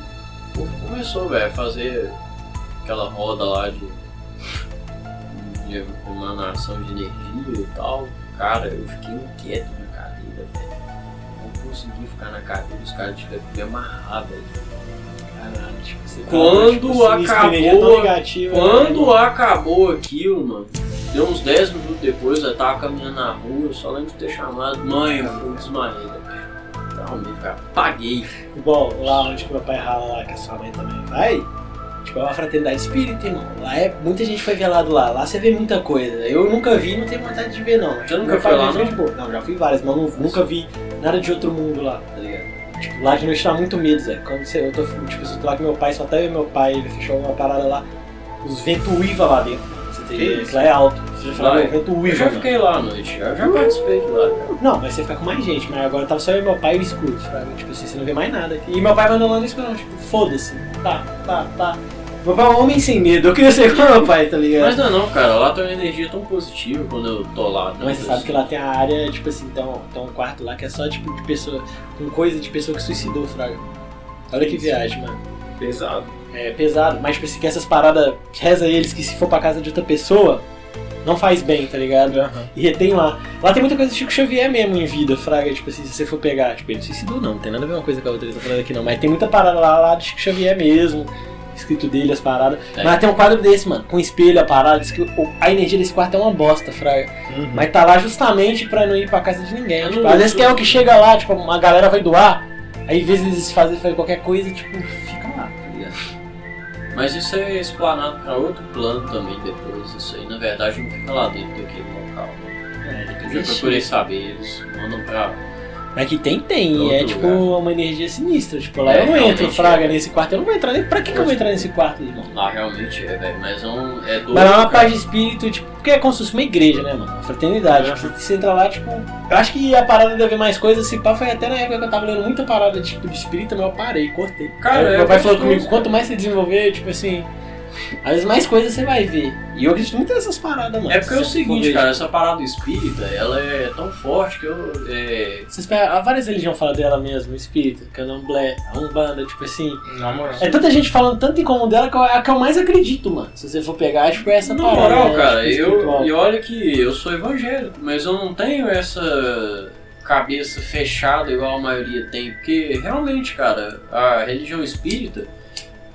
começou, 0.88 1.36
a 1.36 1.50
fazer 1.50 2.10
aquela 2.82 3.10
roda 3.10 3.44
lá 3.44 3.70
de, 3.70 3.86
de 5.68 5.86
emanação 6.08 6.82
de 6.84 6.94
energia 6.94 7.64
e 7.64 7.68
tal. 7.76 8.08
Cara, 8.38 8.68
eu 8.68 8.88
fiquei 8.88 9.14
inquieto 9.14 9.72
na 9.78 9.86
cadeira, 9.88 10.48
velho. 10.54 10.70
Não 11.44 11.64
consegui 11.68 12.08
ficar 12.08 12.32
na 12.32 12.40
cadeira, 12.40 12.82
os 12.82 12.94
caras 12.94 13.18
tiveram 13.18 13.44
que 13.44 13.58
me 13.58 13.64
amarrar, 13.64 14.24
velho. 14.24 14.75
Caralho, 15.54 15.76
tipo, 15.84 16.08
você 16.08 16.22
tá, 16.22 16.28
Quando 16.30 16.72
tipo, 16.72 16.88
sinistro, 16.94 17.24
acabou- 17.36 17.54
energia 17.54 17.80
tão 17.80 17.96
negativa, 18.04 18.56
Quando 18.56 19.06
né? 19.06 19.18
acabou 19.18 19.92
aquilo, 19.92 20.48
mano, 20.48 20.68
deu 21.14 21.26
uns 21.26 21.40
10 21.42 21.72
minutos 21.72 21.98
depois, 22.02 22.44
eu 22.44 22.56
tava 22.56 22.80
caminhando 22.80 23.16
na 23.16 23.32
rua, 23.32 23.66
eu 23.68 23.74
só 23.74 23.92
lembro 23.92 24.12
de 24.12 24.14
ter 24.18 24.30
chamado, 24.30 24.84
mãe, 24.86 25.20
eu 25.20 25.30
fui 25.30 25.52
desmaiei, 25.56 25.94
velho. 25.94 26.26
Realmente, 27.06 27.40
cara, 27.42 27.56
paguei. 27.74 28.26
Igual 28.56 28.94
lá 29.04 29.22
onde 29.22 29.44
que 29.46 29.52
meu 29.54 29.62
pai 29.62 29.76
rala 29.78 30.06
lá, 30.18 30.26
que 30.26 30.34
a 30.34 30.38
sua 30.38 30.56
mãe 30.58 30.72
também 30.72 31.00
vai. 31.06 31.44
Tipo, 32.06 32.20
é 32.20 32.22
uma 32.24 32.34
fraternidade 32.34 32.76
espírita, 32.78 33.28
irmão. 33.28 33.44
Lá 33.62 33.78
é. 33.78 33.94
Muita 34.04 34.24
gente 34.24 34.42
foi 34.42 34.56
velado 34.56 34.92
lá. 34.92 35.10
Lá 35.10 35.26
você 35.26 35.40
vê 35.40 35.52
muita 35.52 35.80
coisa. 35.82 36.16
Eu 36.28 36.50
nunca 36.50 36.78
vi 36.78 36.98
não 36.98 37.06
tenho 37.08 37.22
vontade 37.22 37.52
de 37.54 37.64
ver, 37.64 37.78
não. 37.80 37.96
Você 38.08 38.16
nunca 38.16 38.38
pai 38.38 38.56
lá, 38.56 38.72
foi 38.72 38.86
não? 38.86 39.06
Não, 39.16 39.32
já 39.32 39.42
fui 39.42 39.56
várias, 39.56 39.82
mas 39.84 39.96
não- 39.96 40.10
nunca 40.20 40.44
vi 40.44 40.68
nada 41.02 41.20
de 41.20 41.32
outro 41.32 41.52
mundo 41.52 41.82
lá, 41.82 42.00
tá 42.16 42.22
ligado? 42.22 42.35
Tipo, 42.80 43.04
lá 43.04 43.16
de 43.16 43.26
noite 43.26 43.44
dá 43.44 43.54
muito 43.54 43.78
medo, 43.78 44.00
Zé. 44.00 44.16
Quando 44.26 44.44
você, 44.46 44.60
eu 44.60 44.72
tô, 44.72 44.84
tipo, 45.08 45.24
eu 45.26 45.38
tô 45.40 45.46
lá 45.46 45.56
com 45.58 45.64
meu 45.64 45.74
pai, 45.74 45.94
só 45.94 46.04
até 46.04 46.22
eu 46.24 46.26
e 46.28 46.30
meu 46.30 46.44
pai, 46.46 46.74
ele 46.74 46.90
fechou 46.90 47.18
uma 47.18 47.34
parada 47.34 47.64
lá. 47.64 47.84
Os 48.46 48.60
ventos 48.62 48.88
uiva 49.00 49.26
lá 49.26 49.42
dentro. 49.42 49.64
Você 49.92 50.02
tem 50.04 50.42
isso? 50.42 50.56
Lá 50.56 50.64
é 50.64 50.70
alto. 50.70 51.02
Você 51.16 51.30
já 51.30 51.34
falou, 51.34 51.58
é- 51.60 51.68
vento 51.68 51.92
Eu 51.92 51.98
uiva. 52.00 52.16
já 52.16 52.26
mano. 52.26 52.36
fiquei 52.38 52.58
lá 52.58 52.76
à 52.76 52.82
noite, 52.82 53.18
eu 53.18 53.36
já 53.36 53.48
participei 53.50 54.00
de 54.02 54.08
lá, 54.08 54.30
cara. 54.30 54.46
Não, 54.62 54.80
mas 54.80 54.94
você 54.94 55.02
fica 55.02 55.16
com 55.16 55.26
mais 55.26 55.44
gente, 55.44 55.72
mas 55.72 55.86
agora 55.86 56.06
tava 56.06 56.20
só 56.20 56.32
eu 56.32 56.40
e 56.40 56.42
meu 56.44 56.56
pai 56.58 56.76
e 56.76 56.80
o 56.80 56.82
escuro? 56.82 57.18
Tipo 57.58 57.72
assim, 57.72 57.88
você 57.88 57.98
não 57.98 58.06
vê 58.06 58.14
mais 58.14 58.32
nada. 58.32 58.60
E 58.68 58.80
meu 58.82 58.94
pai 58.94 59.08
vai 59.08 59.16
andando 59.16 59.32
lá 59.32 59.40
no 59.40 59.46
escuro, 59.46 59.74
tipo, 59.76 59.98
foda-se. 59.98 60.54
Tá, 60.84 61.04
tá, 61.26 61.48
tá. 61.58 61.78
É 62.26 62.30
um 62.50 62.60
homem 62.64 62.80
sem 62.80 63.00
medo, 63.00 63.28
eu 63.28 63.34
queria 63.34 63.52
ser 63.52 63.76
como 63.76 63.90
meu 63.90 64.04
pai, 64.06 64.26
tá 64.28 64.38
ligado? 64.38 64.64
Mas 64.64 64.78
não, 64.78 64.90
não, 64.90 65.10
cara, 65.10 65.36
lá 65.36 65.52
tem 65.52 65.64
uma 65.64 65.74
energia 65.74 66.10
tão 66.10 66.22
positiva 66.22 66.84
quando 66.90 67.08
eu 67.08 67.26
tô 67.36 67.48
lá. 67.50 67.72
né? 67.72 67.78
Mas 67.84 67.98
você 67.98 68.06
sabe 68.08 68.24
que 68.24 68.32
lá 68.32 68.44
tem 68.44 68.58
a 68.58 68.66
área, 68.68 69.12
tipo 69.12 69.30
assim, 69.30 69.48
tem 69.50 69.64
um, 69.64 69.74
tem 69.94 70.02
um 70.02 70.08
quarto 70.08 70.44
lá 70.44 70.56
que 70.56 70.66
é 70.66 70.70
só 70.70 70.90
tipo 70.90 71.14
de 71.16 71.24
pessoa, 71.24 71.64
com 71.98 72.10
coisa 72.10 72.40
de 72.40 72.50
pessoa 72.50 72.76
que 72.76 72.84
suicidou, 72.84 73.28
Fraga. 73.28 73.56
Olha 74.34 74.46
que 74.48 74.58
viagem, 74.58 75.02
mano. 75.02 75.18
Pesado. 75.60 76.04
É 76.34 76.52
pesado, 76.52 77.00
mas 77.02 77.14
tipo 77.16 77.26
assim, 77.26 77.40
que 77.40 77.48
essas 77.48 77.64
paradas, 77.64 78.14
reza 78.34 78.68
eles 78.68 78.92
que 78.92 79.02
se 79.04 79.16
for 79.16 79.30
pra 79.30 79.40
casa 79.40 79.62
de 79.62 79.70
outra 79.70 79.84
pessoa, 79.84 80.42
não 81.06 81.16
faz 81.16 81.42
bem, 81.44 81.68
tá 81.68 81.78
ligado? 81.78 82.20
E 82.56 82.62
retém 82.64 82.92
lá. 82.94 83.20
Lá 83.42 83.54
tem 83.54 83.62
muita 83.62 83.76
coisa 83.78 83.92
do 83.92 83.96
Chico 83.96 84.12
Xavier 84.12 84.50
mesmo 84.52 84.76
em 84.76 84.86
vida, 84.86 85.16
Fraga, 85.16 85.54
tipo 85.54 85.70
assim, 85.70 85.84
se 85.84 85.90
você 85.94 86.06
for 86.06 86.18
pegar, 86.20 86.56
tipo, 86.56 86.72
ele 86.72 86.82
suicidou 86.82 87.22
não, 87.22 87.34
não 87.36 87.40
tem 87.40 87.52
nada 87.52 87.64
a 87.64 87.68
ver 87.68 87.76
uma 87.76 87.84
coisa 87.84 88.02
com 88.02 88.10
a 88.10 88.12
outra, 88.12 88.28
eu 88.28 88.34
tô 88.34 88.40
falando 88.40 88.60
aqui 88.60 88.74
não, 88.74 88.84
mas 88.84 89.00
tem 89.00 89.10
muita 89.10 89.28
parada 89.28 89.60
lá, 89.60 89.80
lá 89.80 89.96
do 89.96 90.04
Chico 90.04 90.20
Xavier 90.20 90.58
mesmo, 90.58 91.06
escrito 91.56 91.88
dele, 91.88 92.12
as 92.12 92.20
paradas. 92.20 92.60
É. 92.76 92.84
Mas 92.84 93.00
tem 93.00 93.10
um 93.10 93.14
quadro 93.14 93.42
desse, 93.42 93.68
mano, 93.68 93.84
com 93.86 94.00
espelho, 94.00 94.40
a 94.40 94.44
parada, 94.44 94.80
diz 94.80 94.92
que 94.92 95.06
a 95.40 95.52
energia 95.52 95.78
desse 95.80 95.94
quarto 95.94 96.16
é 96.16 96.20
uma 96.20 96.32
bosta, 96.32 96.72
Fraga. 96.72 97.10
Uhum. 97.38 97.52
Mas 97.54 97.72
tá 97.72 97.86
lá 97.86 97.98
justamente 97.98 98.68
pra 98.68 98.86
não 98.86 98.96
ir 98.96 99.10
pra 99.10 99.22
casa 99.22 99.44
de 99.44 99.54
ninguém. 99.54 99.80
Eu 99.82 99.90
Tipo, 99.90 100.02
não 100.04 100.10
às 100.10 100.18
vezes 100.18 100.34
uso. 100.34 100.38
quer 100.44 100.52
o 100.52 100.56
que 100.56 100.66
chega 100.66 100.96
lá, 100.98 101.18
tipo, 101.18 101.34
uma 101.34 101.58
galera 101.60 101.90
vai 101.90 102.02
doar, 102.02 102.46
aí 102.88 103.02
às 103.02 103.08
vezes 103.08 103.26
eles 103.26 103.52
fazem, 103.52 103.78
qualquer 103.96 104.22
coisa, 104.22 104.50
tipo, 104.52 104.78
fica 104.82 105.28
lá, 105.30 105.44
tá 105.50 105.70
ligado? 105.74 105.96
Mas 106.96 107.14
isso 107.16 107.36
é 107.36 107.60
explanado 107.60 108.20
pra 108.20 108.36
outro 108.36 108.64
plano 108.74 109.10
também 109.12 109.38
depois. 109.44 109.94
Isso 109.96 110.16
aí, 110.16 110.26
na 110.28 110.38
verdade, 110.38 110.82
não 110.82 110.90
fica 110.90 111.12
lá 111.14 111.28
dentro 111.30 111.50
daquele 111.62 111.84
local. 112.10 112.30
né? 112.86 113.18
Eu 113.26 113.30
já 113.34 113.40
Ixi. 113.42 113.52
procurei 113.54 113.82
saber, 113.82 114.16
eles 114.32 114.64
mandam 114.78 115.04
pra. 115.06 115.34
Mas 115.96 116.10
que 116.10 116.18
tem, 116.18 116.40
tem. 116.42 116.78
Outro 116.78 116.94
é 116.94 117.04
tipo 117.06 117.28
lugar. 117.28 117.60
uma 117.60 117.72
energia 117.72 118.10
sinistra. 118.10 118.60
Tipo, 118.60 118.82
lá 118.82 118.94
É, 118.94 119.02
eu 119.02 119.06
não 119.06 119.16
entro, 119.16 119.28
realmente 119.28 119.56
fraga, 119.56 119.86
é. 119.86 119.88
nesse 119.88 120.10
quarto. 120.10 120.34
Eu 120.34 120.40
não 120.40 120.46
vou 120.46 120.54
entrar 120.54 120.74
nem. 120.74 120.84
Pra 120.84 121.02
que, 121.02 121.12
que 121.12 121.18
eu 121.18 121.24
vou 121.24 121.34
entrar 121.34 121.50
nesse 121.50 121.70
quarto, 121.70 122.04
irmão? 122.04 122.26
Lá 122.34 122.50
realmente 122.50 123.06
é, 123.06 123.18
velho. 123.18 123.40
Mas 123.40 123.64
é 123.64 123.68
um. 123.68 124.06
É 124.06 124.20
doido. 124.20 124.34
Mas 124.34 124.52
é 124.52 124.56
uma 124.56 124.70
paz 124.70 124.92
de 124.92 124.98
espírito, 124.98 125.50
tipo, 125.50 125.72
porque 125.72 125.92
é 125.92 125.98
como 125.98 126.14
se 126.14 126.20
fosse 126.20 126.34
uma 126.34 126.44
igreja, 126.44 126.84
né, 126.84 126.94
mano? 126.94 127.12
Uma 127.12 127.24
fraternidade. 127.24 127.90
Uhum. 127.90 127.96
Tipo, 127.96 128.20
você 128.20 128.34
entra 128.36 128.54
lá, 128.54 128.68
tipo. 128.68 128.90
Eu 128.92 129.38
acho 129.38 129.54
que 129.54 129.74
a 129.74 129.86
parada 129.86 130.16
deve 130.16 130.30
ver 130.30 130.38
mais 130.38 130.58
coisas, 130.58 130.86
se 130.86 131.00
pá, 131.00 131.16
foi 131.16 131.32
até 131.32 131.48
na 131.48 131.56
época 131.56 131.80
que 131.80 131.86
eu 131.86 131.90
tava 131.90 132.06
lendo 132.06 132.24
muita 132.24 132.44
parada 132.44 132.82
tipo, 132.82 133.08
de 133.08 133.16
espírita, 133.16 133.56
mas 133.56 133.66
eu 133.66 133.72
parei, 133.72 134.10
cortei. 134.10 134.50
Cara, 134.60 134.90
Aí 134.90 134.94
é 134.96 134.98
meu 134.98 135.08
pai 135.08 135.20
falou 135.20 135.38
comigo, 135.40 135.66
quanto 135.68 135.90
mais 135.90 136.08
você 136.08 136.16
desenvolver, 136.16 136.72
tipo 136.74 136.90
assim. 136.90 137.24
Às 138.04 138.12
vezes 138.12 138.26
mais 138.26 138.46
coisas 138.48 138.74
você 138.74 138.86
vai 138.86 139.06
ver. 139.06 139.34
E 139.56 139.66
eu 139.66 139.72
acredito 139.72 139.96
muito 139.98 140.14
nessas 140.14 140.38
paradas, 140.38 140.82
mano. 140.82 140.92
É 140.94 141.00
porque 141.00 141.14
é 141.14 141.18
o 141.20 141.26
seguinte, 141.26 141.72
cara, 141.72 141.90
essa 141.90 142.08
parada 142.08 142.42
espírita, 142.44 143.04
ela 143.06 143.40
é 143.40 143.72
tão 143.76 143.92
forte 143.92 144.40
que 144.40 144.46
eu. 144.46 144.72
É... 144.90 145.44
Vocês 145.48 145.66
pegam, 145.66 146.04
várias 146.04 146.28
religiões 146.28 146.58
falam 146.58 146.74
dela 146.74 146.98
mesmo, 147.00 147.36
espírita, 147.36 147.86
candomblé, 147.94 148.56
a 148.74 148.80
umbanda, 148.80 149.26
tipo 149.26 149.44
assim. 149.44 149.72
Na 149.98 150.12
moral. 150.12 150.36
É 150.42 150.50
tanta 150.50 150.70
gente 150.72 150.90
falando 150.90 151.18
tanto 151.20 151.40
em 151.40 151.44
comum 151.44 151.68
dela 151.68 151.90
que 151.90 151.96
eu- 151.96 152.04
é 152.04 152.18
a 152.18 152.22
que 152.22 152.30
eu 152.30 152.40
mais 152.40 152.58
acredito, 152.58 153.10
mano. 153.10 153.30
Se 153.36 153.48
você 153.50 153.62
for 153.62 153.76
pegar, 153.76 154.12
tipo, 154.12 154.30
é 154.30 154.36
essa 154.38 154.54
Na 154.54 154.64
parada. 154.64 154.82
moral, 154.82 155.10
né, 155.10 155.16
cara, 155.16 155.50
tipo, 155.50 155.62
eu, 155.62 156.06
e 156.06 156.12
olha 156.12 156.40
que 156.40 156.80
eu 156.80 156.92
sou 156.92 157.14
evangélico, 157.14 157.78
mas 157.82 158.06
eu 158.06 158.14
não 158.14 158.34
tenho 158.34 158.68
essa 158.68 159.72
cabeça 160.04 160.62
fechada 160.62 161.32
igual 161.32 161.58
a 161.58 161.62
maioria 161.62 162.06
tem, 162.12 162.32
porque 162.34 162.80
realmente, 162.82 163.34
cara, 163.36 163.80
a 163.92 164.24
religião 164.24 164.64
espírita, 164.64 165.26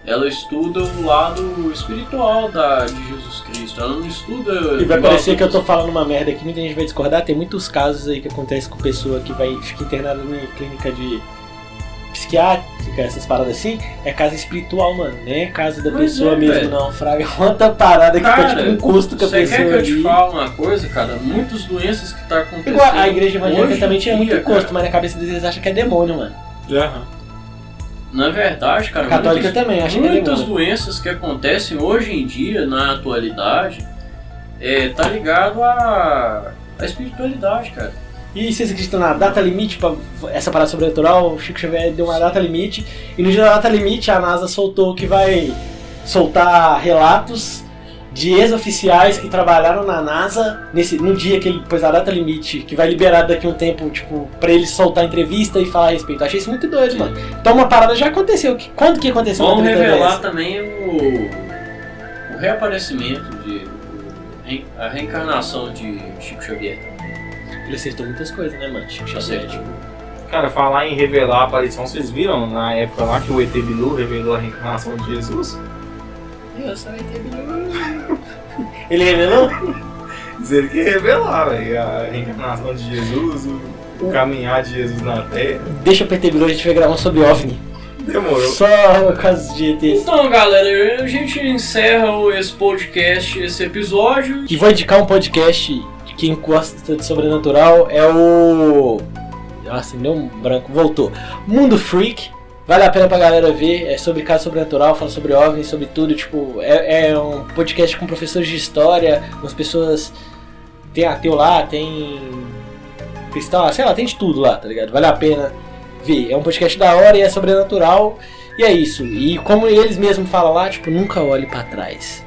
ela 0.07 0.27
estuda 0.27 0.81
o 0.81 1.05
lado 1.05 1.71
espiritual 1.73 2.51
da, 2.51 2.87
de 2.87 3.09
Jesus 3.09 3.41
Cristo, 3.41 3.81
ela 3.81 3.97
não 3.97 4.07
estuda... 4.07 4.53
E 4.81 4.85
vai 4.85 5.01
parecer 5.01 5.37
que 5.37 5.43
eu 5.43 5.51
tô 5.51 5.63
falando 5.63 5.91
uma 5.91 6.05
merda 6.05 6.31
aqui, 6.31 6.43
muita 6.45 6.61
gente 6.61 6.75
vai 6.75 6.85
discordar. 6.85 7.25
Tem 7.25 7.35
muitos 7.35 7.69
casos 7.69 8.09
aí 8.09 8.21
que 8.21 8.29
acontece 8.29 8.69
com 8.69 8.79
pessoa 8.79 9.21
que 9.21 9.33
vai 9.33 9.55
fica 9.63 9.85
internada 9.85 10.21
em 10.23 10.47
clínica 10.57 10.91
de 10.91 11.21
psiquiátrica, 12.13 13.03
essas 13.03 13.27
paradas 13.27 13.57
assim. 13.57 13.79
É 14.05 14.13
casa 14.13 14.35
espiritual, 14.35 14.95
mano. 14.95 15.17
Nem 15.25 15.45
é 15.45 15.47
casa 15.47 15.83
da 15.83 15.91
Mas 15.91 16.13
pessoa 16.13 16.33
é, 16.33 16.37
mesmo, 16.37 16.55
velho. 16.55 16.71
não. 16.71 16.93
Fraga 16.93 17.25
é 17.39 17.43
outra 17.43 17.71
parada 17.71 18.19
que 18.19 18.25
tá 18.25 18.37
Cara, 18.37 18.57
tipo 18.57 18.71
um 18.71 18.77
custo 18.77 19.17
que 19.17 19.25
a 19.25 19.29
Você 19.29 19.41
pessoa 19.41 19.59
quer 19.59 19.69
que 19.69 19.75
eu 19.75 19.83
te 19.83 20.03
fale 20.03 20.33
uma 20.33 20.51
coisa, 20.51 20.89
cara? 20.89 21.17
Muitas 21.21 21.65
doenças 21.65 22.13
que 22.13 22.29
tá 22.29 22.41
acontecendo 22.41 22.75
Igual 22.75 22.93
a 22.93 23.09
igreja 23.09 23.39
evangélica 23.39 23.77
também 23.79 23.99
tinha 23.99 24.17
dia, 24.17 24.25
muito 24.25 24.43
cara. 24.43 24.57
custo, 24.57 24.75
mas 24.75 24.83
na 24.85 24.91
cabeça 24.91 25.19
deles 25.19 25.45
acha 25.45 25.61
que 25.61 25.69
é 25.69 25.73
demônio, 25.73 26.17
mano. 26.17 26.35
Aham. 26.71 27.20
Na 28.13 28.29
verdade, 28.31 28.91
cara, 28.91 29.07
A 29.07 29.09
católica 29.11 29.45
muitas- 29.45 29.63
também 29.63 29.87
que 29.87 29.97
é 29.97 30.01
Muitas 30.01 30.41
demônio. 30.41 30.47
doenças 30.47 30.99
que 30.99 31.09
acontecem 31.09 31.81
hoje 31.81 32.13
em 32.13 32.27
dia, 32.27 32.67
na 32.67 32.95
atualidade, 32.95 33.87
é, 34.61 34.89
tá 34.89 35.09
ligado 35.09 35.63
à, 35.63 36.53
à 36.79 36.85
espiritualidade, 36.85 37.71
cara. 37.71 37.93
E 38.35 38.53
vocês 38.53 38.71
acreditam 38.71 38.99
na 39.01 39.13
data 39.15 39.41
limite 39.41 39.79
pra 39.79 39.93
essa 40.33 40.51
parada 40.51 40.71
sobrenatural? 40.71 41.33
O 41.35 41.39
Chico 41.41 41.59
Xavier 41.59 41.93
deu 41.93 42.05
uma 42.07 42.19
data 42.19 42.39
limite. 42.39 42.85
E 43.19 43.23
no 43.23 43.31
dia 43.31 43.43
da 43.45 43.55
data 43.55 43.69
limite, 43.69 44.11
a 44.11 44.19
NASA 44.21 44.47
soltou 44.49 44.95
que 44.95 45.07
vai 45.07 45.53
soltar 46.05 46.81
relatos 46.81 47.65
de 48.13 48.33
ex-oficiais 48.33 49.19
que 49.19 49.29
trabalharam 49.29 49.85
na 49.87 50.03
NASA 50.03 50.63
nesse, 50.75 50.97
no 50.97 51.15
dia 51.15 51.39
que 51.39 51.49
ele 51.49 51.63
pôs 51.69 51.85
a 51.85 51.91
data 51.93 52.11
limite, 52.11 52.61
que 52.61 52.75
vai 52.75 52.89
liberar 52.89 53.23
daqui 53.23 53.47
a 53.47 53.51
um 53.51 53.55
tempo, 53.55 53.89
tipo, 53.91 54.29
pra 54.41 54.51
eles 54.51 54.71
soltar 54.71 55.05
entrevista 55.05 55.61
e 55.61 55.67
falar 55.67 55.89
a 55.89 55.91
respeito. 55.91 56.25
Achei 56.25 56.41
isso 56.41 56.51
muito 56.51 56.69
doido, 56.69 56.99
mano. 56.99 57.17
Então 57.41 57.55
uma 57.55 57.67
parada 57.69 57.95
já 57.95 58.09
aconteceu. 58.09 58.57
Que- 58.57 58.71
Quando 58.75 58.99
que 58.99 59.09
aconteceu 59.11 59.47
Vamos 59.47 59.65
revelar 59.65 60.09
dessa? 60.09 60.19
também 60.19 60.61
o, 60.61 61.31
o 62.35 62.39
reaparecimento 62.39 63.31
de 63.45 63.69
o- 64.45 64.81
a 64.83 64.89
reencarnação 64.89 65.73
de 65.73 66.01
Chico 66.21 66.43
Xavier. 66.43 66.79
Ele 67.67 67.77
acertou 67.77 68.05
muitas 68.07 68.31
coisas, 68.33 68.59
né, 68.59 68.67
mano? 68.67 68.91
Chico 68.91 69.09
Xavier, 69.09 69.47
tipo, 69.47 69.65
Cara, 70.31 70.49
falar 70.49 70.87
em 70.87 70.95
revelar 70.95 71.41
a 71.41 71.45
aparição, 71.45 71.85
vocês 71.87 72.09
viram 72.11 72.47
na 72.49 72.73
época 72.75 73.05
lá 73.05 73.21
que 73.21 73.33
o 73.33 73.41
ET 73.41 73.51
Bilu 73.53 73.95
revelou 73.97 74.35
a 74.37 74.39
reencarnação 74.39 74.97
de 74.97 75.15
Jesus? 75.17 75.59
Eu 76.57 76.77
sou 76.77 76.93
ET 76.93 77.01
Bilu. 77.03 77.80
Ele 78.91 79.05
revelou? 79.05 79.49
Diz 80.41 80.53
ele 80.53 80.69
que 80.69 80.79
ia 80.79 80.85
revelar, 80.85 81.51
velho, 81.51 81.81
a 81.81 82.09
reencarnação 82.11 82.75
de 82.75 82.91
Jesus, 82.97 83.47
o, 83.47 84.05
o 84.07 84.11
caminhar 84.11 84.63
de 84.63 84.73
Jesus 84.75 85.01
na 85.03 85.23
Terra. 85.23 85.61
Deixa 85.85 86.05
ET 86.05 86.21
Bilu, 86.21 86.47
a 86.47 86.49
gente 86.49 86.65
vai 86.65 86.75
gravar 86.75 86.95
um 86.95 86.97
sobre 86.99 87.21
OVNI. 87.21 87.59
Demorou. 88.01 88.41
Só 88.49 88.67
casos 89.13 89.55
de 89.55 89.73
ETs. 89.73 90.01
Então, 90.03 90.29
galera, 90.31 91.03
a 91.03 91.07
gente 91.07 91.39
encerra 91.39 92.11
o- 92.17 92.33
esse 92.33 92.51
podcast, 92.53 93.39
esse 93.39 93.63
episódio. 93.63 94.45
E 94.49 94.57
vou 94.57 94.71
indicar 94.71 95.01
um 95.01 95.07
podcast 95.07 95.73
de 96.07 96.15
quem 96.15 96.35
gosta 96.35 96.97
de 96.97 97.05
sobrenatural. 97.05 97.89
É 97.91 98.05
o. 98.07 98.99
Nossa, 99.65 99.97
deu 99.99 100.13
um 100.15 100.27
branco. 100.27 100.73
Voltou. 100.73 101.13
Mundo 101.47 101.79
Freak. 101.79 102.31
Vale 102.71 102.85
a 102.85 102.91
pena 102.91 103.09
pra 103.09 103.19
galera 103.19 103.51
ver. 103.51 103.89
É 103.89 103.99
sobre 103.99 104.23
caso 104.23 104.45
sobrenatural, 104.45 104.95
fala 104.95 105.11
sobre 105.11 105.33
OVNI, 105.33 105.65
sobre 105.65 105.87
tudo. 105.87 106.15
Tipo, 106.15 106.63
é, 106.63 107.09
é 107.09 107.19
um 107.19 107.45
podcast 107.49 107.97
com 107.97 108.07
professores 108.07 108.47
de 108.47 108.55
história, 108.55 109.25
umas 109.41 109.53
pessoas. 109.53 110.13
Tem 110.95 111.05
ateu 111.05 111.35
lá, 111.35 111.67
tem. 111.67 112.21
cristão, 113.33 113.73
sei 113.73 113.85
lá, 113.85 113.93
tem 113.93 114.07
de 114.07 114.15
tudo 114.15 114.39
lá, 114.39 114.55
tá 114.55 114.69
ligado? 114.69 114.93
Vale 114.93 115.07
a 115.07 115.13
pena 115.13 115.53
ver. 116.05 116.31
É 116.31 116.37
um 116.37 116.45
podcast 116.45 116.79
da 116.79 116.95
hora 116.95 117.17
e 117.17 117.23
é 117.23 117.29
sobrenatural. 117.29 118.21
E 118.57 118.63
é 118.63 118.71
isso. 118.71 119.05
E 119.05 119.37
como 119.39 119.67
eles 119.67 119.99
mesmos 119.99 120.31
falam 120.31 120.53
lá, 120.53 120.69
tipo, 120.69 120.93
nunca 120.93 121.21
olhe 121.21 121.49
pra 121.49 121.65
trás. 121.65 122.25